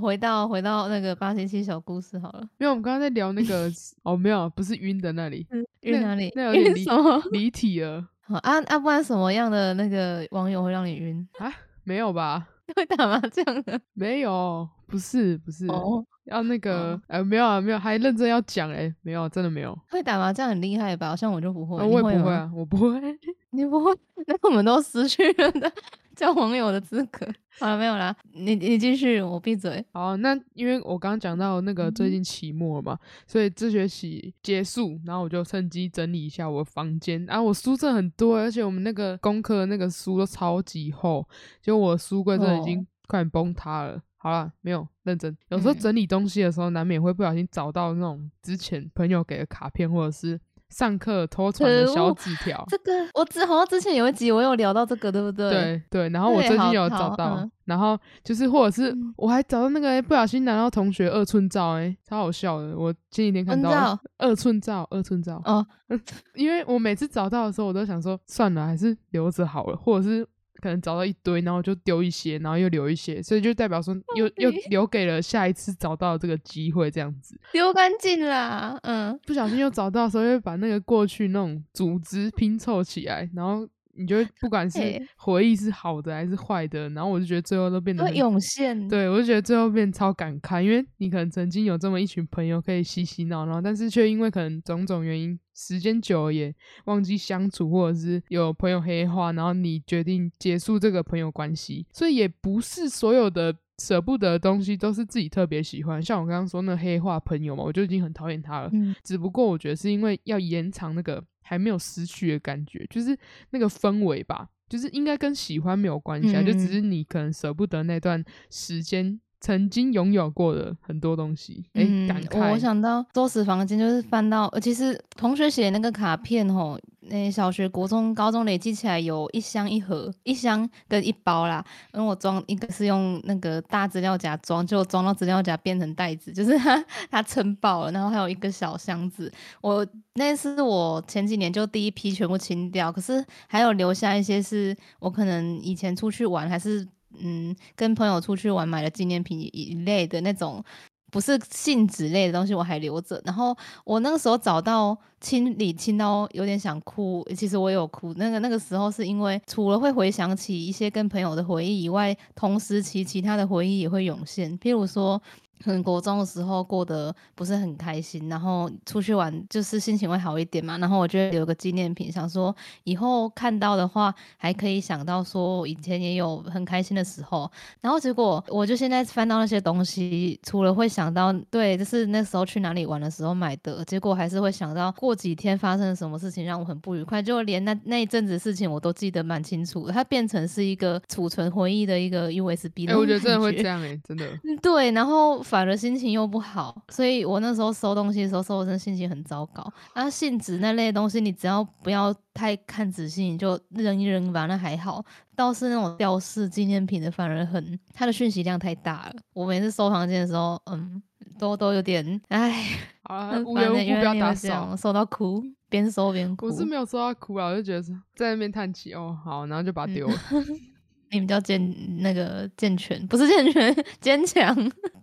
[0.00, 2.42] 回到回到那个八七七小故事好了。
[2.58, 3.70] 没有，我们刚刚在聊那个
[4.02, 5.46] 哦，没有，不是晕的那里，
[5.80, 6.32] 那晕哪里？
[6.34, 7.22] 那有点离什么？
[7.32, 8.78] 离体了好啊啊！
[8.78, 11.26] 不然什么样的那个网友会让你晕？
[11.38, 11.52] 啊？
[11.84, 12.46] 没有吧？
[12.74, 21.08] 会打麻将的没有，不是不是，哦，要那个哦呃没有啊没有，还认真要讲哎，没有，真的没有，会打麻将很厉害吧？
[21.10, 23.00] 好像我就不会，我也不会吗，啊，我不会。
[23.50, 25.70] 你不会，那我们都失去了的
[26.16, 27.24] 叫网友的资格。
[27.60, 29.84] 好 了，没有啦，你你继续，我闭嘴。
[29.92, 37.24] 好，那因为我刚刚讲到那个最嗯近期末嘛，所以这学期结束，然后我就趁机整理一下我的房间。
[37.30, 41.26] 啊，我书真的很多，而且我们那个功课的那个书都超级厚，
[41.62, 44.02] 就我的书柜真的已经哦快崩塌了。
[44.18, 45.34] 好了，没有认真。
[45.50, 50.38] 有时候嗯整理东西的时候，难免会不小心找到那种之前朋友给的卡片，或者是
[50.70, 52.64] 上课偷传的小纸条。
[52.68, 62.78] 这个我之好像之前有一集我有聊到这个，对不对？，对对，然后我最近有找到，嗯然后就是或者是嗯我还找到那个、欸、不小心拿到同学二寸照、欸，超好笑的。
[62.78, 65.66] 我前几天看到二寸照，二寸照，哦，
[66.34, 70.24] 因为我每次找到的时候，我都想说算了，还是留着好了，或者是
[70.60, 77.38] 可能找到一堆，然后就丢一些，然后又留一些，所以就代表说又又留给了下一次找到这个机会，这样子。
[77.52, 83.66] 丢干净啦，嗯，不小心又找到的时候，又把那个过去那种组织拼凑起来，然后
[83.96, 84.78] 你就会不管是
[85.16, 88.88] 回忆是好的还是坏的，然后我就觉得最后都变得会很涌现。
[88.88, 96.54] 对，我就觉得最后变超感慨，因为你可能曾经有这么一群朋友可以嬉嬉闹闹，但是却因为可能种种原因，时间久了也
[96.84, 101.86] 忘记相处，或者是有朋友黑化，然后你决定结束这个朋友关系。
[101.92, 108.70] 所以也不是所有的舍不得的东西都是自己特别喜欢，像我刚刚说那黑化朋友嘛，我就已经很讨厌他了。
[108.72, 113.16] 嗯，只不过我觉得是因为要延长那个还没有失去的感觉，就是
[113.50, 116.72] 那个氛围吧，就是应该跟喜欢没有关系啊，就只嗯。
[116.72, 122.58] 是你可能舍不得那段时间曾经拥有过的很多东西，哎、嗯感我我。
[122.58, 131.64] 想到收拾房间，就是翻到，呃其实同学写的那个卡片吼，那小学、国中、高中累积起来有一箱一盒，一箱跟一包啦。
[131.94, 137.92] 因为我装一个是用那个大资料夹装，就装到资料夹变成袋子，就是它它撑爆了。
[137.92, 146.84] 然后还有一个小箱子，我那是我前几年就第一批全部清掉，可是还有留下一些是我可能以前出去玩还是
[147.20, 150.64] 嗯跟朋友出去玩买的纪念品一类的那种。
[151.08, 153.18] 不是信纸类的东西，我还留着。
[153.24, 158.12] 然后我那个时候找到清理清到有点想哭，其实我有哭。
[158.14, 164.58] 那个那个时候是因为除了会回想起一些跟朋友的回忆以外，同时其其他的回忆也会涌现。
[164.58, 165.22] 譬如说，
[165.64, 170.78] 可能国中的时候过得不是很开心，然后出去玩就是心情会好一点嘛。
[170.78, 177.50] 然后我就会留个纪念品，想说以后看到的话还可以想到说以前也有很开心的时候。
[177.80, 192.98] 然后结果我就现在翻到那些东西，除了会想到对，就是那时候去哪里玩的时候买的，结果还是会想到过几天发生了什么事情让我很不愉快，就连那那一阵子事情我都记得蛮清楚的，它变成是一个储存回忆的一个 USB 哎、的。
[192.98, 193.66] 我觉得真的会这。
[193.68, 194.26] 样哎、真的。
[194.44, 199.64] 嗯对，然后反而心情又不好，所以我那时候收东西的时候，收的真的心情很糟糕。
[199.94, 205.04] 那，信纸那类的东西，你只要不要太看仔细，你就扔一扔吧，那还好。
[205.36, 209.14] 倒是那种吊饰纪念品的，反而很它的讯息量太大了。
[209.34, 211.00] 我每次收房间的时候，嗯，
[211.38, 212.64] 都都有点，唉，
[213.04, 214.74] 好了，很无缘无故不要打扫。
[214.76, 216.46] 收到哭，边收边哭。
[216.46, 217.82] 我是没有收到哭啊，我就觉得
[218.14, 220.14] 在那边叹气哦，好，然后就把它嗯丢了。
[221.16, 224.54] 你比较健那个健全，不是健全，坚强，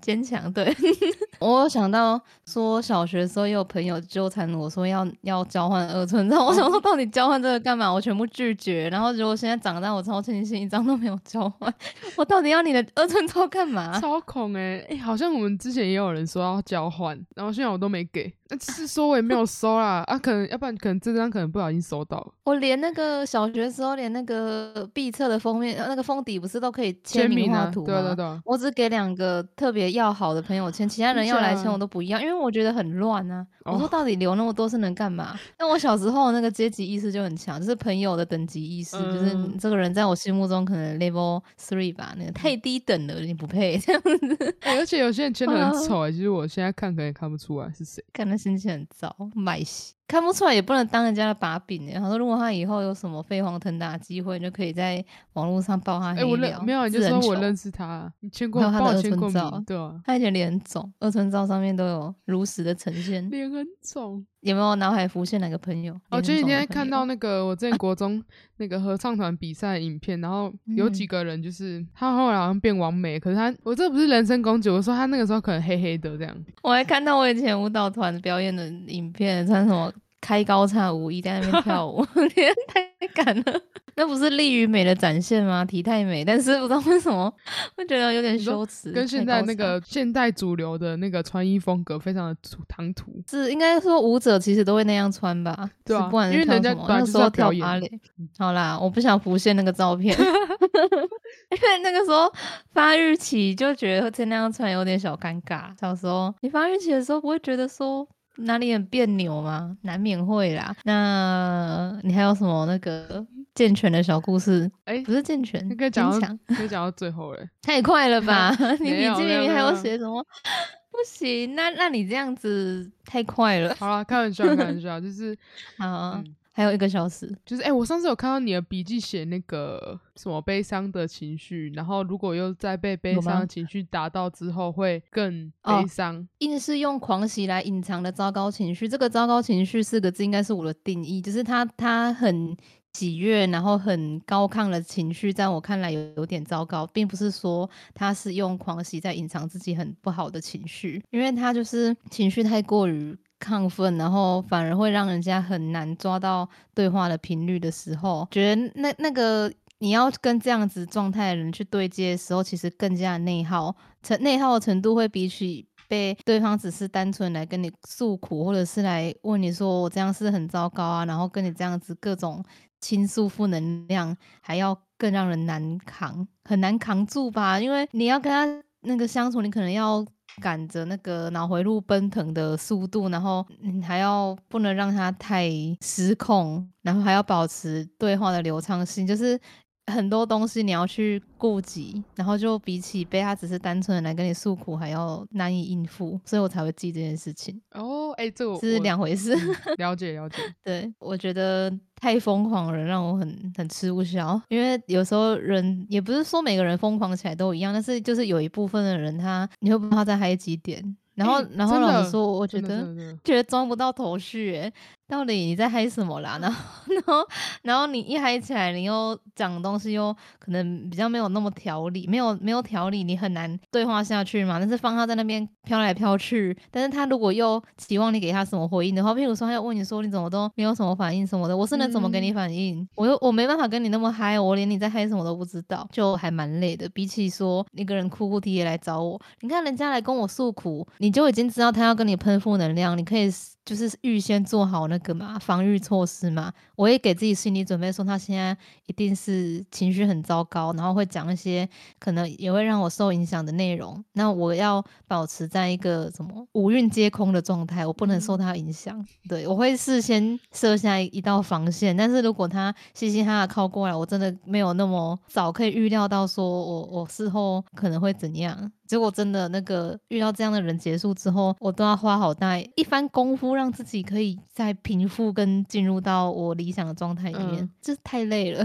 [0.02, 0.52] 坚强。
[0.54, 0.66] 对，
[1.40, 7.92] 我有想到说，小学的时候也有朋友纠缠我说要要交换二寸照， 我想说到底交换这个干嘛？
[7.92, 8.90] 我全部拒绝。
[8.90, 11.74] 然后结果现在长大，我超庆幸一张都没有交换。
[12.16, 14.00] 我到底要你的二寸照干嘛？
[14.00, 27.72] 超恐哎、欸、哎、好像我们之前也有人说要交换，然后现在我都没给，那是说我也没有收啦啊，可能要不然可能这张可能不小心收到了我连那个小学的时候，连那个毕册的封面，呃那个封底不是都可以签签名吗？
[27.74, 33.46] 对啊对啊对啊，我只给两个特别要好的朋友签，其他人要来签我都不要，因为我觉得很乱啊。
[33.66, 35.40] 我说哦到底留那么多是能干嘛？
[35.58, 48.04] 但我小时候那个阶级意识就很强，就是朋友的等级意识，就是这个人在我心目中可能 level three 吧，那个太低等了，你不配这样子， 欸而且有些人签的啊很丑哎、其实我现在看可能也看不出来是谁。
[48.12, 49.94] 看他心情很糟，买戏。
[50.08, 56.30] 看不出来也不能当人家的把柄欸他说，如果他以后有什么飞黄腾达的机会，你就可以在网络上爆他哎、黑料。
[56.30, 63.28] 我认没有，你就说我认识他，你签过，他的二寸照，对啊，他以前脸很肿，二寸照上面都有如实的呈现。
[63.30, 64.26] 脸很肿。
[64.44, 65.98] 有没有脑海浮现哪个朋友？
[66.12, 68.22] 我前几天看到那个我之前国中
[68.58, 76.36] 那个合唱团比赛的影片，然后有几嗯个人就是他后来好像变完美，可是他我这不是人身攻击，我说他那个时候可能黑黑的这样。
[76.62, 79.92] 我还看到我以前舞蹈团表演的影片，穿什么
[80.24, 83.62] 开高叉舞衣在那边跳舞， 天太敢了！
[83.96, 85.64] 那不是力与美的展现吗？
[85.66, 87.32] 体态美，但是不知道为什么
[87.76, 88.92] 会觉得有点羞耻。
[88.94, 93.12] 跟现在那个现代主流的那个穿衣风格非常的唐突。
[93.30, 95.70] 是应该说舞者其实都会那样穿吧？
[95.86, 97.92] 对啊不管因为人家那时候跳芭蕾。
[98.40, 102.32] 好啦，我不想浮现那个照片， 因为那个时候
[102.74, 105.70] 发育期就觉得这那样穿有点小尴尬。
[105.80, 108.08] 小时候你发育期的时候不会觉得说
[108.38, 109.78] 哪里很别扭吗？
[109.82, 110.76] 难免会啦。
[110.84, 114.70] 那你还有什么那个健全的小故事？
[114.86, 117.50] 哎、不是健全，那可以讲到坚强可以讲到最后嘞。
[117.62, 118.52] 太快了吧？
[118.82, 120.26] 你笔记明明还有写什么？
[120.94, 123.74] 不行，那那你这样子太快了。
[123.80, 125.36] 好了，开玩笑，开玩笑，就是
[125.78, 127.36] 好，嗯还有一个小时。
[127.46, 136.26] 就是哎、我上次有看到你的笔记写那个什么悲伤的情绪，然后如果又在被悲伤的情绪打到之后，会更哦悲伤。
[136.38, 142.56] 硬是用狂喜来隐藏的糟糕情绪，这个糟糕情绪四个字应该是我的定义，就是他他很
[142.94, 153.18] 喜悦，然后很高亢的情绪，在我看来有有点糟糕，并不是说他是用狂喜在隐藏自己很不好的情绪，因为他就是情绪太过于。
[153.44, 172.42] 亢奋，然后反而会让人家很难抓到对话的频率的时候，觉得那那个你要跟这样子状态的人去对接的时候，其实更加内耗，成内耗的程度会比起被对方只是单纯来跟你诉苦，或者是来问你说我这样是很糟糕啊，然后跟你这样子各种
[172.80, 177.60] 倾诉负能量，还要更让人难扛，很难扛住吧？
[177.60, 180.06] 因为你要跟他那个相处，你可能要。
[180.42, 185.50] 赶着那个脑回路奔腾的速度，然后你还要不能让它太
[185.82, 189.40] 失控，然后还要保持对话的流畅性，就是
[189.88, 197.62] 很多东西你要去顾及，然后就比起被他只是单纯的来跟你诉苦还要难以应付，所以我才会记这件事情。
[197.72, 199.36] 哦，哎，这个是两回事。
[199.78, 200.38] 了解了解。
[200.64, 201.72] 对，我觉得。
[202.04, 210.84] 太疯狂的人让我很很吃不消，因为有时候人也不是说每个人疯狂起来都一样，但是就是有一部分的人他你会不知道在嗨几点。
[211.16, 212.94] 然后，然后老实说，我觉得
[213.24, 214.70] 觉得装不到头绪，
[215.14, 216.38] 到底你在嗨什么啦？
[216.42, 217.28] 然后，然后，
[217.62, 224.58] 然后你一嗨起来，你又讲东西又可能比较没有那么条理，没有没有条理，你很难对话下去嘛。
[224.60, 232.88] 但是放他在那边飘来飘去，但是他如果又期望你给他什么回应的话，譬如说他要问你说你怎么都没有什么反应什么的，我是能怎么给你反应？
[232.96, 236.90] 我又我没办法跟你那么嗨，我连你在嗨什么都不知道，就还蛮累的。
[236.90, 240.88] 比起说一个人哭哭啼啼来找我，你看人家来跟我诉苦。
[240.98, 243.30] 你就已经知道他要跟你喷负能量，你可以
[243.66, 246.52] 就是预先做好那个嘛防御措施嘛。
[246.76, 251.68] 我也给自己心理准备，说他现在一定是情绪很糟糕，然后会讲一些
[252.00, 254.04] 可能也会让我受影响的内容。
[254.14, 259.06] 那我要保持在一个什么五蕴皆空的状态，我不能受他影响。
[259.30, 268.72] 对我会事先设下一道防线，但是如果他嘻嘻哈哈靠过来，我真的没有那么早可以预料到说我我事后可能会怎样。
[268.94, 278.64] 结果真的那个遇到这样的人结束之后，我都要花好大一番功夫，让自己可以再平复跟进入到我理想的状态里面，这太累了，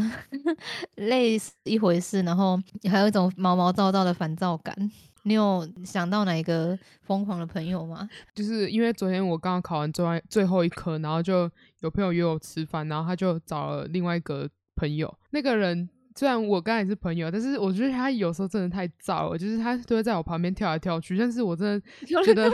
[0.97, 2.61] 累是一回事，然后
[2.91, 4.77] 还有一种毛毛躁躁的烦躁感。
[5.23, 8.07] 你有想到哪一个疯狂的朋友吗？
[8.35, 15.89] 就是因为昨天我刚刚考完最外最后一科，然后就有朋友约我吃饭，然后他就找了另外一个朋友，那个人。
[16.19, 21.81] 虽然我刚也是朋友，但是我觉得他有时候真的太燥了，就是他都会在我旁边跳来跳去，但是我真的
[22.25, 22.51] 觉得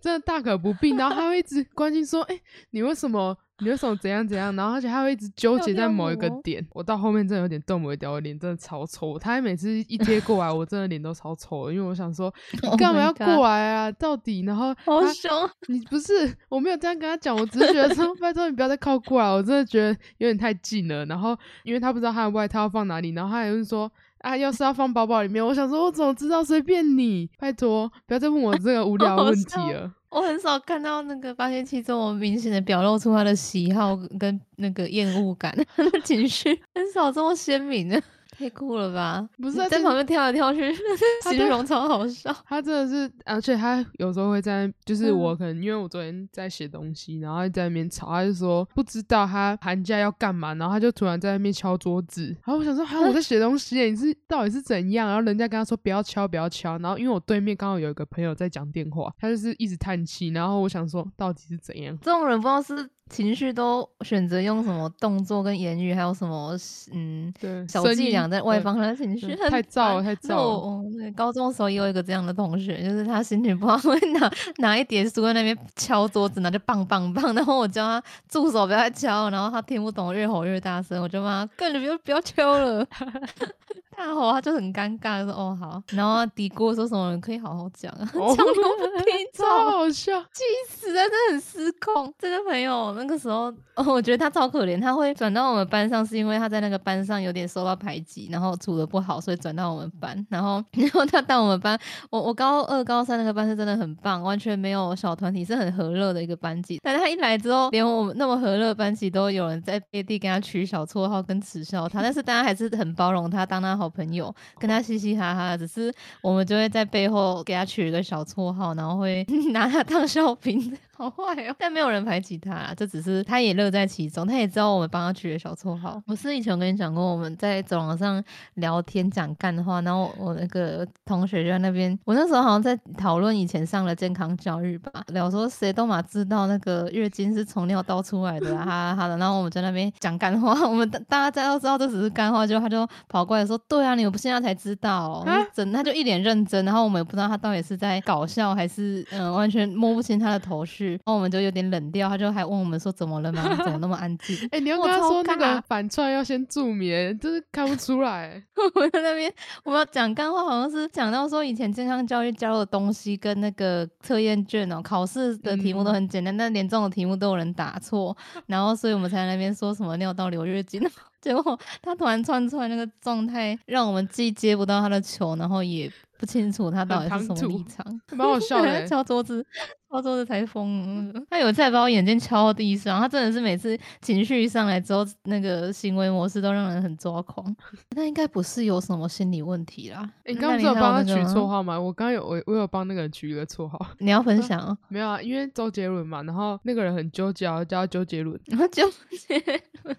[0.00, 0.90] 真的大可不必。
[0.96, 4.56] 然后他会一直关心说：“哎，你为什么？”你为什么怎样怎样？
[4.56, 9.18] 然后而且他会一直纠结在某一个点，我到后面真的有点动不了，我脸真的超丑。
[9.18, 12.32] 他每次一贴过来，我真的脸都超丑，因为我想说
[12.62, 13.92] 你干嘛要过来啊？
[13.92, 14.40] 到底？
[14.46, 15.30] 然后好凶！
[15.68, 21.04] 你不是我没有这样跟他讲，我只是觉得说 拜托你不要再靠过来，我真的觉得有点太近了。
[21.04, 26.42] 然后因为他不知道他的外套要放哪里，然后他还是说啊，要是要放包包里面，我想说我怎么知道？
[26.44, 29.92] 随便你，拜托不要再问我这个无聊问题了。
[30.10, 38.02] 我很少看到那个发现器这么明显的表露出他的喜好跟那个厌恶感， 他的情绪很少这么鲜明的。
[38.40, 39.28] 太酷了吧！
[39.36, 40.74] 不是在旁边跳来跳去，
[41.28, 42.34] 形容超好笑。
[42.48, 52.28] 他真的是，而且他有时候会在，就是我可能因为我昨天在写东西，然后在那边吵，他就说不知道他寒假要干嘛，然后他就突然在那边敲桌子。
[52.46, 55.06] 然后我想说，哈，我在写东西，你是到底是怎样？
[55.06, 56.78] 然后人家跟他说不要敲，不要敲。
[56.78, 60.28] 然后因为我对面刚好有一个朋友在讲电话，他就是一直叹气。
[60.28, 61.94] 然后我想说，到底是怎样？
[62.00, 62.88] 这种人不知道是。
[63.10, 66.56] 情绪都选择用什么动作跟言语，还有什么
[66.92, 67.34] 嗯
[67.68, 82.86] 小伎俩在外放他的情绪，太燥了，太燥高中的时候也有一个这样的同学，就是他心情不好 会拿拿一叠书在那边敲桌子，然后就棒棒棒，然后我叫他住手，不要敲，然后他听不懂，越吼越大声，我就骂他，更不要不要敲了。
[83.96, 92.12] 大吼他就很尴尬，说哦好，然后嘀咕说什么可以好好讲啊， 讲都不听，超好笑，气死了，真的很失控。
[92.18, 93.52] 这个朋友那个时候，
[93.86, 100.26] 我觉得他超可怜，他会转到我们班上，是因为他在那个班上有点受到排挤，然后处的不好，所以转到我们班。
[100.30, 101.78] 然后，然后他 到我们班，
[102.10, 106.80] 我我高二、高三那个班是真的很棒，完全没有小团体，是很和乐的一个班级。
[106.82, 113.89] 但是他一来之后，连我们那么和乐班级都有人在背地跟他取小绰号跟耻笑他，但是大家还是很包容他，当他好。
[113.90, 120.76] 朋友跟他嘻嘻哈哈，只是我们就会在背后给他取一个小绰号，然后会 拿他当笑柄。
[121.00, 125.98] 好坏哦，但没有人排挤他，这只是他也乐在其中，他也知道我们帮他取的小绰号。
[126.06, 128.22] 我是以前我跟你讲过，我们在走廊上
[128.56, 139.16] 聊天讲干话，然后我那个同学就在那边，我那时候好像在讨论以前上了健康教育吧，聊说谁都嘛知道那个月经是从尿道出来的，哈哈哈的。
[139.16, 150.89] 然后我们在那边讲干话，我们大家都知道这只是干话，就他就跑过来说，对啊，你们不现在才知道，真他就一脸认真，然后我们也不知道他到底是在搞笑还是嗯完全摸不清他的头绪。
[150.90, 153.42] 绪，然后我们就有点冷掉，他就还问我们说怎么了吗？
[153.64, 154.36] 怎么那么安静？
[154.52, 158.42] 哎、你要跟他说那个反串要先助眠，就是看不出来。
[158.74, 159.32] 我在那边
[159.64, 170.80] 我们要讲干话，好像是讲到说以前健康教育教的东西跟那个测验卷哦，考试的题目都嗯很简单，但连这种题目都有人打错， 然后所以我们才在那边说什么尿道流月经，
[171.20, 178.00] 结果他突然窜出来那个状态，让我们既接不到他的球，然后也不清楚他到底是什么立场。
[178.12, 179.44] 蛮好笑的欸、敲桌子，
[179.90, 181.12] 敲桌子才疯。
[181.28, 187.54] 他有一次还把我眼睛敲到地上，他真的是每次情绪一上来之后，那个行为模式都让人很抓狂。
[187.96, 190.08] 那应该不是有什么心理问题啦。
[190.24, 191.20] 欸你刚刚不是有帮他取？
[191.30, 191.78] 绰号吗？
[191.78, 194.76] 我刚刚有我我有帮那个人取一个绰号，你要分享哦。
[194.88, 199.38] 没有啊，因为周杰伦嘛，然后那个人很纠结，我叫他周杰伦，然后纠结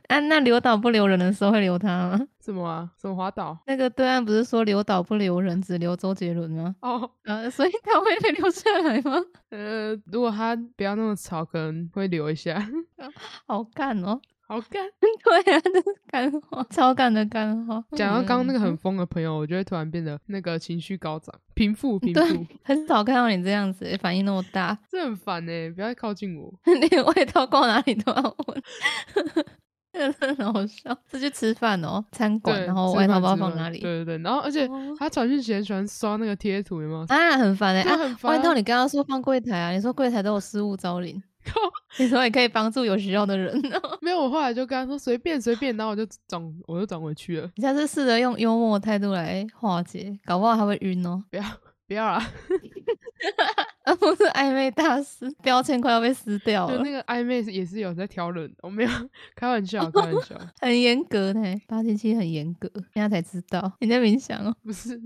[0.07, 2.27] 啊，那留岛不留人的时候会留他吗？
[2.43, 6.75] 什么啊，什么滑倒那个对岸不是说留岛不留人，只留周杰伦吗？
[6.81, 9.13] 哦， 呃，所以他会被留下来吗？
[9.51, 12.59] 呃，如果他不要那么吵，可能会留一下，
[13.45, 14.19] 好干哦！
[14.47, 14.85] 好干。
[15.23, 17.81] 对啊，这是干话，超干的干话。
[17.91, 26.53] 讲到刚刚那个嗯很疯的朋友，我就会突然变得那个情绪高涨，平复平对复，很少看到你这样子，反应那么大，这很烦呢、不要靠近我。
[26.65, 28.63] 连味道逛哪里都要问，
[29.13, 29.45] 真的
[30.19, 30.97] 很好笑。
[31.11, 33.79] 是去吃饭哦，餐馆，然后外套包饭吃饭放哪里？
[33.79, 37.01] 对对对，然后而且哦他传讯息很喜欢刷那个贴图，有没有？
[37.09, 37.95] 啊，很烦哎、啊！
[37.95, 41.21] 对很烦外套你刚刚说放柜台啊，你说柜台都有失物招领，
[41.99, 43.97] 你说也可以帮助有需要的人哦。
[44.01, 51.23] 没有，我后来就跟他说随便随便，然后我就转我就转回去了，你下次试着用幽默的态度来化解，搞不好他会晕哦。
[51.29, 51.43] 不要
[51.87, 52.25] 不要啦，
[53.83, 58.89] 啊，不是暧昧大师，标签快要被撕掉了就那，个暧昧是也是有在挑人的，我没有
[59.35, 61.41] 开玩笑开玩笑， 很严格呢。
[61.67, 64.55] 八七七很严格，现在才知道你在冥想哦。
[64.63, 65.01] 不是，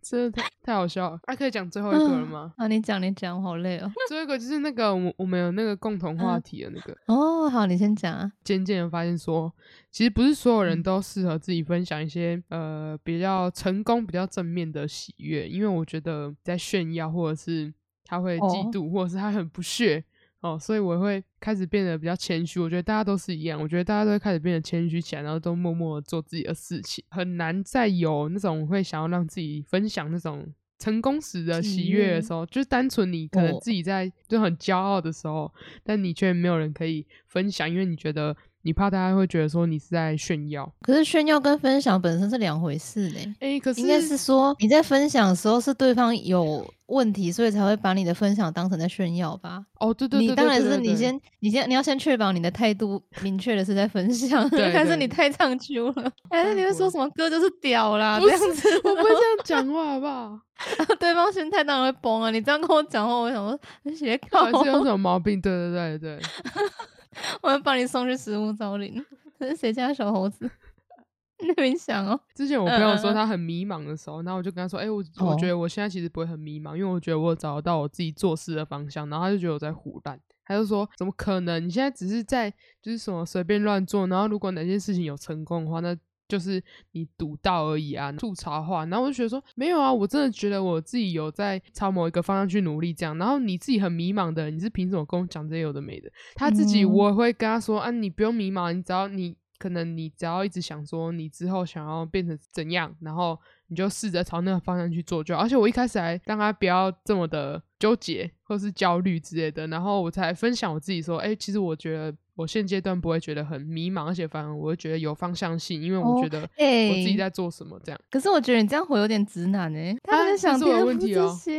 [0.00, 1.18] 真的太太好笑了。
[1.24, 2.52] 啊，可以讲最后一个了吗？
[2.56, 3.90] 啊，你讲你讲，我好累哦。
[4.08, 8.30] 最后一个就是那个我我们有那个共同话嗯题的那个，哦，好，你先讲啊。
[8.44, 9.52] 渐渐的发现说，
[9.90, 17.72] 其实不是所有人嗯都适合自己分享一些呃比较成功、比较正面的喜悦，因为我觉得在炫耀，或者是
[18.10, 20.04] 他会嫉哦妒，或者是他很不屑
[20.40, 22.58] 哦，所以我会开始变得比较谦虚。
[22.58, 30.52] 我觉得大家都是一样，我觉得大家都会开始变得谦虚起来，然后都默默的做自己的事情，很难再有那种会想要让自己分享那种。
[30.82, 35.52] 成功时的喜喜悦悦的时候，就是单纯你可能哦自己在就很骄傲的时候，
[35.84, 40.70] 但你却没有人可以分享，因为你觉得你怕大家会觉得说你是在炫耀。
[40.82, 43.34] 可是炫耀跟分享本身是两回事呢。
[43.40, 49.64] 诶，可是应该是说你在分享的时候是对方有问题，所以才会把你的分享当成在炫耀吧？
[49.78, 56.12] 哦，对对对，你当然是你先，你先你要先确保你的态度明确的是在分享，对 还是你太唱秋了？
[56.30, 58.68] 还是你会说什么歌就是屌啦不这样子？
[58.84, 60.38] 我不会这样讲话，好不好？
[61.00, 62.30] 对方心态当然会崩啊！
[62.30, 65.40] 你这样跟我讲话，我想说你写靠还，是有什么毛病？
[65.40, 66.20] 对对对对，
[67.42, 69.04] 我要把你送去食物招领。
[69.38, 70.50] 这是谁家的小猴子？
[71.40, 72.20] 你没想哦？
[72.34, 81.64] 之前我朋友说他很迷茫的时候，然后我就跟他说：“哎、我我哦觉得我现在其实不会很迷茫，因为我觉得我有找得到我自己做事的方向。”然后他就觉得我在胡乱，他就说：“怎么可能？
[81.66, 82.50] 你现在只是在
[82.82, 85.96] 就是什么随便乱做，然后如果哪件事情有成功的话，那
[86.30, 86.62] 就是
[86.92, 93.18] 你赌到而已啊，吐槽话。”然后我就觉得说：“没有啊，我真的觉得我自己有在朝某一个方向去努力，这样。
[93.18, 96.10] 然后你自己很迷茫的，你是凭什么跟我讲这些有的没的？
[96.34, 105.42] 他自己嗯我会跟他说：啊，你不用迷茫，你只要你。”可能你只要一直想说你之后想要变成怎样，然后你就试着朝那个方向去做就好。
[105.42, 112.10] 而且我一开始还让他不要这么的纠结或是焦虑之类的，然后我才分享我自己说，哎、其实我觉得
[112.40, 118.00] 我现阶段不会觉得很迷茫，而且反而我会觉得有方向性，因为我哦觉得哎、我自己在做什么这样。
[118.10, 121.14] 可是我觉得你这样回有点直男哎、他不是这问题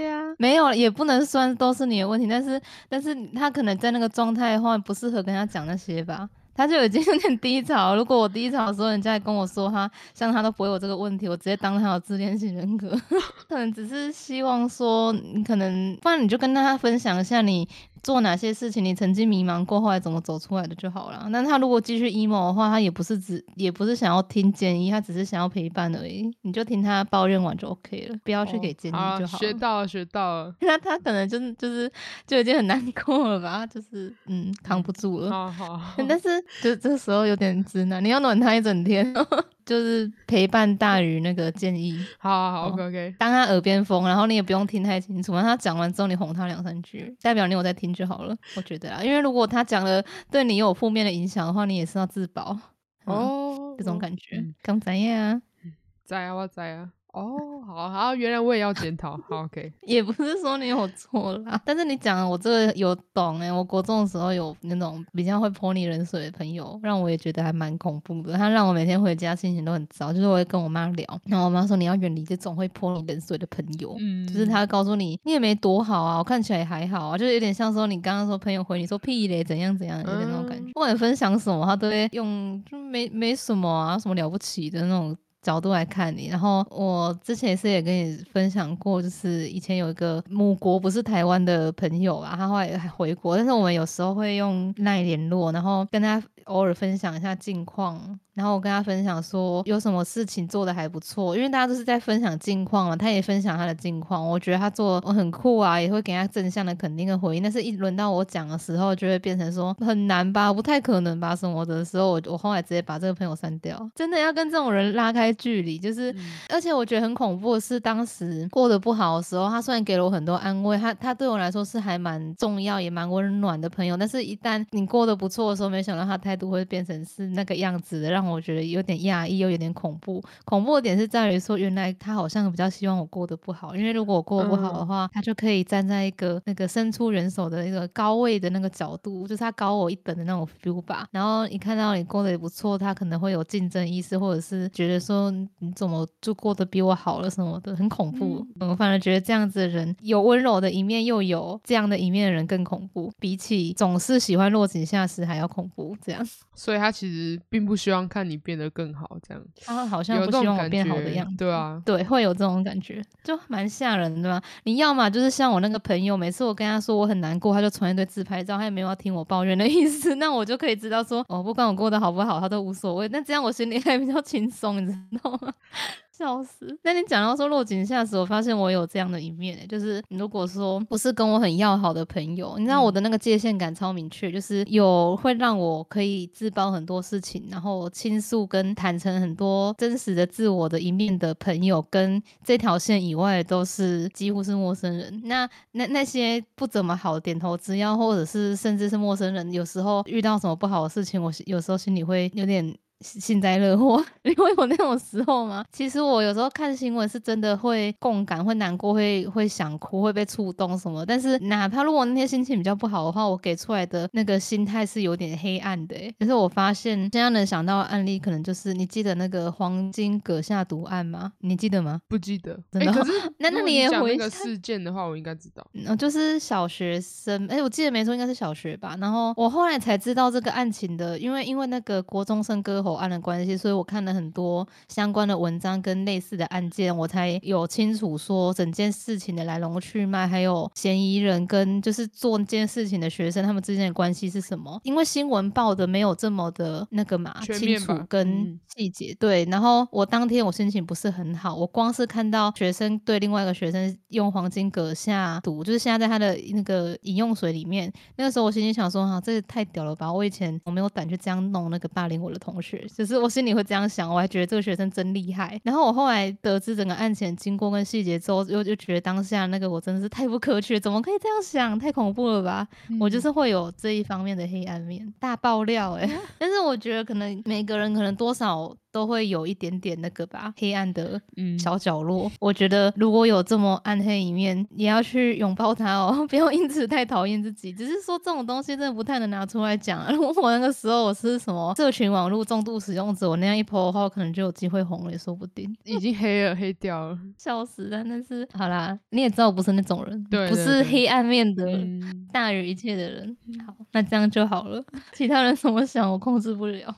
[0.08, 2.60] 啊，没有，也不能算都是你的问题，但是
[2.90, 6.28] 但是他可能在那个状态的话，不适合跟他讲那些吧。
[6.56, 7.96] 他就已经有点低潮。
[7.96, 12.90] 如果我低潮的时候，人家还跟我说他像他都不会有这个问题，我直接当他有自恋型人格。
[13.48, 17.68] 可能只是希望说，你可能不然你就跟他分享一下你
[18.04, 21.28] 做哪些事情，你曾经迷茫过，后来怎么走出来的就好了。
[21.30, 26.32] 那他如果继续 emo 的话，他也不是只也不是想要听建议，他只是想要陪伴而已。
[26.42, 29.40] 你就听他抱怨完就 OK 了，不要去给建议就好了。
[29.40, 30.56] 学到了，学到了。
[30.62, 31.92] 那他可能就是就是
[32.26, 35.30] 就已经很难过了吧，就是嗯扛不住了。
[35.30, 39.14] 好好好， 但是就这时候有点直男，你要暖他一整天，
[39.66, 42.04] 就是陪伴大于那个建议。
[42.18, 43.16] 好好好哦，OK OK。
[43.18, 48.36] 当他耳边风，然后你也不用听太清楚，让他讲完之后你哄他两三句，代表你有在听就好了。
[48.56, 52.58] 我觉得啊，因为如果他讲了对你有负面的影响的话，你也是要自保。
[53.06, 55.42] 嗯，哦，这种感觉嗯，刚怎样啊？
[56.06, 56.90] 在啊，我在啊。
[57.14, 59.18] 哦，好好，原来我也要检讨。
[59.28, 68.34] 好，OK，也不是说你有错啦，但是你讲的我这个有懂哎、我国中的时候有那种比较会泼你冷水的朋友，让我也觉得还蛮恐怖的。
[68.34, 73.96] 他让我每天回家心情都很糟，就是我会跟我妈聊，然后我妈说你要远离这种会泼你冷水的朋友。
[74.00, 80.64] 嗯，就是他会告诉你，你也没多好啊，我看起来也还好啊，就是有点像说你刚刚说朋友回你说屁嘞，怎样怎样，有点那种感觉。
[80.64, 85.16] 嗯不管分享什么，他都会用就没没什么啊，什么了不起的那种。
[85.42, 107.44] 角度来看你，然后我之前也是也跟你分享过，就是以前有一个母国不是台湾的朋友啊，他后来还回国，但是我们有时候会用耐联络，然后跟他偶尔分享一下近况，然后我跟他分享说有什么事情做的还不错，因为大家都是在分享近况嘛，他也分享他的近况，我觉得他做我很酷啊，也会给他正向的肯定跟回应。
[107.44, 113.90] 但是一轮到我讲的时候，就会变成说很难吧，不太可能吧什么的时候，我我后来直接把这个朋友删掉。
[113.96, 116.14] 真的要跟这种人拉开距离，就是。
[116.50, 130.24] 而且我觉得很恐怖的是，当时过得不好的时候，他虽然给了我很多安慰，他他对我来说是还蛮重要也蛮温暖的朋友，但是一旦你过得不错的时候，没想到他态度会变成是那个样子的，让我觉得有点压抑，又有点恐怖。
[130.46, 141.06] 恐怖的点是在于说，原来他好像比较希望我过得不好，因为如果我过得不好的话，他就可以站在一个那个伸出援手的一个高位的那个角度，就是他高我一等的那种 feel 吧。
[141.12, 145.30] 然后一看到你过得也不错，他可能会有竞争意识，或者是觉得说
[145.60, 148.48] 你怎么就过得比我好了什么的，很恐怖。
[148.62, 155.98] 嗯我反而觉得这样子的人，有温柔的一面，又有这样的一面的人更恐怖，比起总是喜欢落井下石还要恐怖。
[156.02, 156.21] 这样，
[156.56, 161.38] 所以他其实并不希望看你变得更好，这样他好像不希望我变好的样子。
[161.38, 164.42] 对啊，对，会有这种感觉，就蛮吓人的嘛。
[164.64, 173.08] 你要嘛就是像我那个朋友，每次我跟他说我很难过，他就传一堆自拍照，他也没有要听我抱怨的意思， 那我就可以知道说，哦，不管我过得好不好，他都无所谓。
[173.10, 175.54] 那这样我心里还比较轻松，你知道吗？
[176.12, 176.78] 笑死！
[176.84, 195.22] 那你讲到说落井下石，我发现我有这样的一面、欸，就是如果说不是跟我很要好的朋友，你知道我的那个界限感超明确，就是有会让我可以自曝很多事情，然后倾诉跟坦诚很多真实的自我的一面的朋友，跟这条线以外都是几乎是陌生人。
[195.24, 202.78] 那那那些不怎么好点头之交，或者是甚至是陌生人，有时候遇到什么不好的事情，我有时候心里会有点。
[203.02, 205.66] 幸灾乐祸， 你会有那种时候吗？
[205.72, 211.06] 其实我有时候看新闻是真的会共感，会难过，会会想哭，会被触动什么。
[211.06, 216.14] 但是哪怕如果那天心情比较不好的话，我给出来的那个心态是有点黑暗的、欸。
[216.20, 221.34] 可是我发现现在能想到的案例，可能就是你记得那个黄金阁下毒案吗？
[221.40, 222.02] 你记得吗？
[222.08, 222.58] 不记得。
[222.72, 222.92] 真的
[223.40, 225.66] 那那你也回讲那个事件的话，我应该知道。
[225.74, 228.96] 嗯，就是小学生，哎、我记得没错，应该是小学吧。
[229.00, 244.80] 然后我后来才知道这个案情的，因为因为那个国中生割喉案的关系，所以我看了很多相关的文章跟类似的案件，我才有清楚说整件事情的来龙去脉，还有嫌疑人跟就是做这件事情的学生他们之间的关系是什么。
[244.84, 249.46] 因为新闻报的没有这么的那个嘛清楚跟嗯细节，对。
[249.46, 260.12] 然后我当天我心情不是很好，我光是看到学生对另外一个学生用黄金葛下毒，就是现在在他的那个饮用水里面，那个时候我心里想说，哈、这也太屌了吧！
[260.12, 265.60] 我以前我没有胆去这样弄那个霸凌我的同学，就是我心里会这样想，我还觉得这个学生真厉害。
[265.64, 271.78] 然后我后来得知整个案情经过跟细节之后，又就觉得当下那个我真的是太不可取，怎么可以这样想？
[271.78, 272.68] 太恐怖了吧！
[273.00, 282.32] 我就嗯是会有这一方面的黑暗面，大爆料哎、 但是我觉得可能每个人可能多少都会有一点点那个吧，黑暗的嗯小角落。
[282.40, 287.72] 我觉得如果有这么暗黑一面，也要去拥抱它哦， 不要因此太讨厌自己。
[287.72, 290.12] 只是说这种东西真的不太能拿出来讲、啊。
[290.14, 295.74] 如果我那个时候我是什么社群网络重度使用者，我那样一 po 的话，我可能就有机会红了，也说不定。
[295.86, 297.18] 已经黑了，黑掉了。
[297.38, 301.66] 笑死了，但是好啦，你也知道我不是那种人，对对对不是黑暗面的。
[301.66, 303.38] 嗯，大于一切的人。
[303.66, 304.84] 好，那这样就好了。
[305.14, 306.94] 其他人怎么想，我控制不了。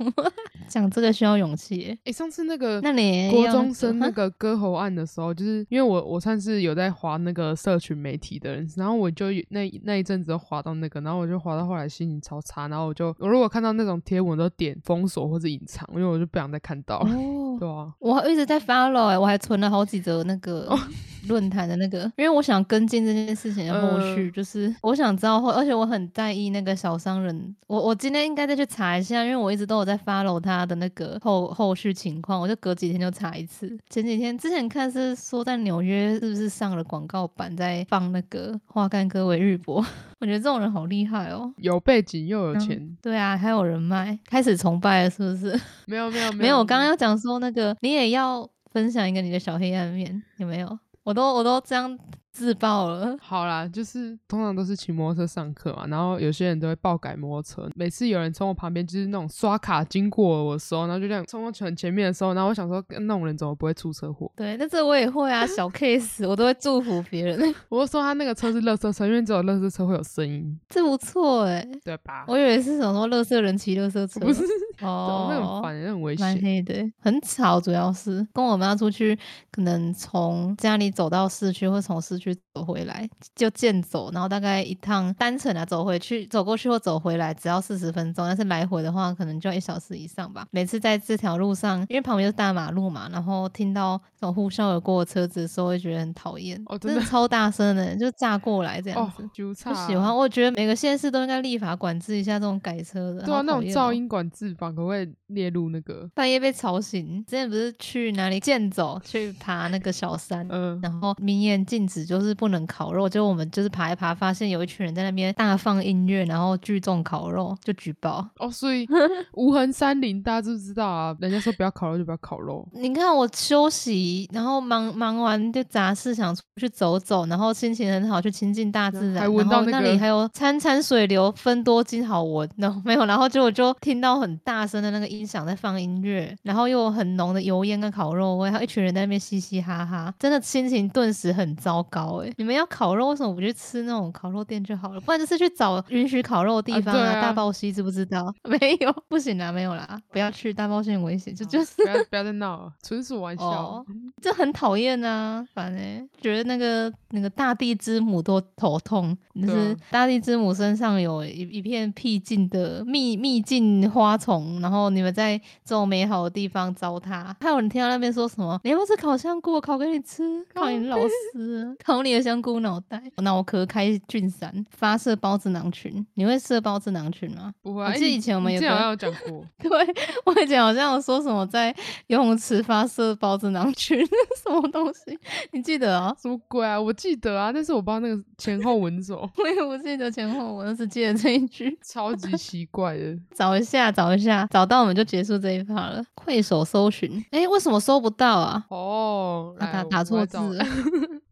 [0.68, 1.98] 讲这个需要勇气耶。
[2.06, 17.10] 诶，上次那个那你也国中生那个割喉案的时候，就是因为我我算是有在划那个社群媒体的人，然后我就有那那一阵子就滑到那个，然后我就划到后来心情超差，然后我就我如果看到那种贴文都点封锁或者隐藏，因为我就不想再看到了。
[17.16, 20.80] 哦， 对啊，我一直在 follow 哎、我还存了好几则那个哦
[21.28, 33.78] 论坛的那个，因为我想跟进这件事情的后续，嗯就是我想知道后，而且我很在意那个小商人，我我今天应该再去查一下，因为我一直都有在 follow 他的那个后后续情况，我就隔几天就查一次。
[33.90, 39.78] 前几天之前看是说在纽约是不是上了广告版，在放那个花干戈为日播，
[40.20, 41.54] 我觉得这种人好厉害哦。
[41.58, 45.60] 有背景又有嗯钱，对啊，还有人脉，开始崇拜了是不是？
[45.88, 50.80] 没有没有没有，我刚刚要讲说那个，你也要分享一个你的小黑暗面，有没有？
[51.04, 51.98] 我都我都这样
[52.32, 53.16] 自爆了。
[53.22, 57.70] 好啦，就是通常都是骑摩托车上课嘛，然后有些人都会爆改摩托车。
[57.76, 64.32] 每次有人从我旁边，就是那种刷卡经过我的时候，然后就这样冲到前前面的时候，然后我想说，跟那种人怎么不会出车祸？
[64.36, 67.54] 对，那这我也会啊，小 case 我都会祝福别人。
[67.70, 72.26] 我就说他那个车是垃圾车，因为只有垃圾车会有声音，这不错哎、对吧？
[72.28, 74.42] 我以为是什么垃圾人骑垃圾车，不是，
[74.82, 76.44] 哦，那很烦，那很危蛮险。
[76.44, 79.18] 黑的，很吵，主要是跟我妈出去，
[79.52, 90.46] 可能从家里走到市区，或从市区走回来，就健走，然后大概一趟单程啊，走回去、走过去或走回来只要四十分钟，但是来回的话，可能就要一小时以上吧。
[90.52, 103.22] 每次在这条路上，因为旁边是大马路嘛，然后听到这种呼啸而过的车子的时候，会觉得很讨厌，哦真的超大声的，就炸过来这样哦子。，纠差不喜欢，我觉得每个县市都应该立法管制一下这种改车的。
[103.24, 106.10] 对啊，那种噪音管制法可不可以列入那个？
[106.14, 118.28] 半夜被吵醒，之前不是去哪里健走，去爬那个小山，嗯，然后明言禁止就是不能烤肉，就我们就是爬一爬，发现有一群人在那边大放音乐，然后聚众烤肉，就举报。
[118.38, 118.88] 哦，所以
[119.34, 121.16] 无痕山林大家知不知道啊？
[121.20, 122.68] 人家说不要烤肉就不要烤肉。
[122.74, 132.48] 你看我休息，然后忙忙完就杂事，想出去走走，然后心情很好，去亲近大自然，还闻到那个那里还有潺潺水流，分多金好闻。
[132.58, 145.02] 然后没有，然后结果就听到很大声的那个音响在放音乐，然后又有很浓的油烟跟烤肉味，还有一群人在那边嘻嘻哈哈，真的心情顿时很糟糕哎、你们要烤肉，为什么不去吃那种烤肉店就好了？
[145.02, 148.34] 不然就是去找允许烤肉的地方啊，啊对啊大爆溪知不知道？
[148.44, 153.46] 没有，不行啦，没有啦，不要去大爆溪很危险，就就是不要不要再闹了，纯属玩笑。
[153.48, 153.86] 哦
[154.22, 169.54] 这很讨厌啊，烦哎、觉得那个那个大地之母都头痛，就是大地之母身上有一一片僻静的秘秘境花丛，然后你们在这种美好的地方糟蹋，还有人听到那边说什么，你要不吃烤香菇？
[169.54, 170.24] 我烤给你吃，
[170.54, 170.98] 烤你老
[171.34, 177.54] 师了，烤你的香菇脑袋，脑壳开俊散，发射孢子囊群，你会射孢子囊群吗？
[177.62, 179.70] 不会啊，我记得以前我们有讲过， 对，
[180.26, 181.76] 我以前好像有说什么在
[182.08, 184.00] 游泳池发射孢子囊群，
[184.44, 185.18] 什么东西？
[185.52, 186.16] 你记得啊？
[186.20, 186.80] 什么鬼啊？
[186.80, 191.78] 我记得啊，但是我不知道那个前后文是什么， 我也不记得前后文，我只记得这一句。
[191.84, 193.18] 超级奇怪的。
[193.36, 196.04] 找一下，找一下，找到我们就结束这一趴了。
[196.16, 198.66] 快手搜寻，哎，为什么搜不到啊？
[198.70, 200.38] 哦，啊打打错字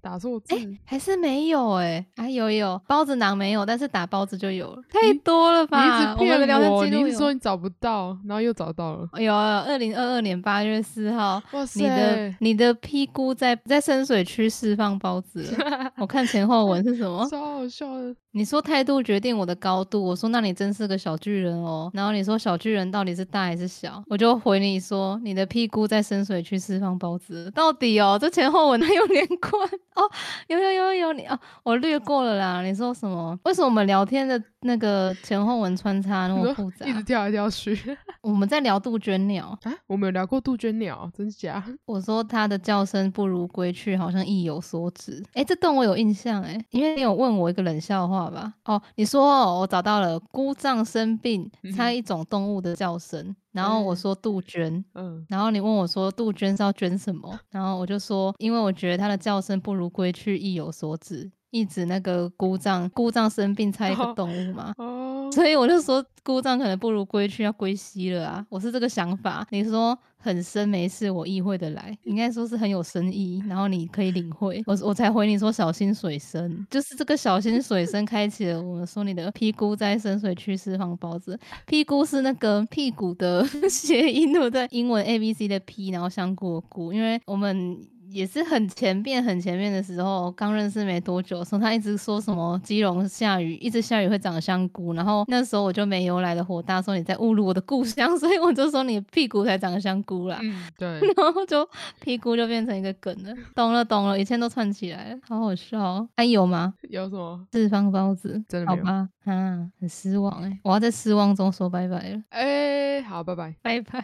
[0.02, 5.86] 打错字，还是没有哎、啊有有包子囊没有，但是打包子就有了，太多了你吧？
[5.86, 9.08] 一直骗我，你一直说你找不到，然后又找到了。
[9.20, 17.28] 有二零二二年八月四号，哇塞，你的你的屁股在在深水区释放包子了， 我看前后文是什么？
[17.30, 18.16] 超好笑的。
[18.34, 21.92] 你说态度决定我的高度，我说那你真是个小巨人哦。
[21.94, 24.02] 然后你说小巨人到底是大还是小？
[24.08, 28.18] 我就回你说你的屁股在深水区释放包子，到底哦？
[28.20, 30.10] 这前后文还有连贯哦，
[30.48, 32.62] 有有有有你哦，我略过了啦。
[32.62, 33.38] 你说什么？
[33.44, 36.94] 为什么我们聊天的那个前后文穿插那么复杂 一？
[36.94, 39.74] 直跳来跳去我们在聊杜鹃鸟，啊！
[39.88, 41.64] 我们有聊过杜鹃鸟，真假？
[41.86, 45.24] 我说它的叫声不如归去，好像意有所指。
[45.34, 48.54] 哎，这段我有印象哎，因为你有问我一个冷笑话吧？
[48.66, 54.84] 哦，你说哦，我找到了姑丈生病，猜一种动物的叫声，然后我说杜鹃。
[54.94, 64.74] 嗯，然后你问我说杜鹃是要捐什么，然后我就说，因为我觉得它的叫声不如归去，意有所指，意指那个姑丈姑丈生病猜一个哦动物嘛。
[64.78, 68.46] 哦，所以我就说姑丈可能不如归去，要归西了啊！
[68.50, 69.46] 我是这个想法。
[69.52, 74.64] 你说很深没事，我意会的来，应该说是很有深意，然后你可以领会。
[74.66, 84.68] 我我才回你说小心水深，就是这个小心水深开启了我们说你的屁股在深水区释放包子，屁股是那个屁股的 谐音，对不对？
[84.72, 87.80] 英文 A B C 的 P，然后香菇的菇，因为我们。
[88.12, 101.68] 也是很前面很前面的时候，刚认识没多久，时候他一直说什么基隆下雨，一直下雨会长香菇，然后那时候我就没由来的火大说你在侮辱我的故乡， 所以我就说你的屁股才长香菇啦，嗯，对， 然后就
[102.02, 106.10] 屁股就变成一个梗了，懂了懂了，一切都串起来了，好好笑哦。
[106.18, 106.74] 还有吗？
[106.90, 107.48] 有什么？
[107.52, 113.56] 四方包子，真的没有好吧，啊，很失望哎、我要在失望中说拜拜了，哎，好，拜拜。
[113.62, 114.04] 拜拜。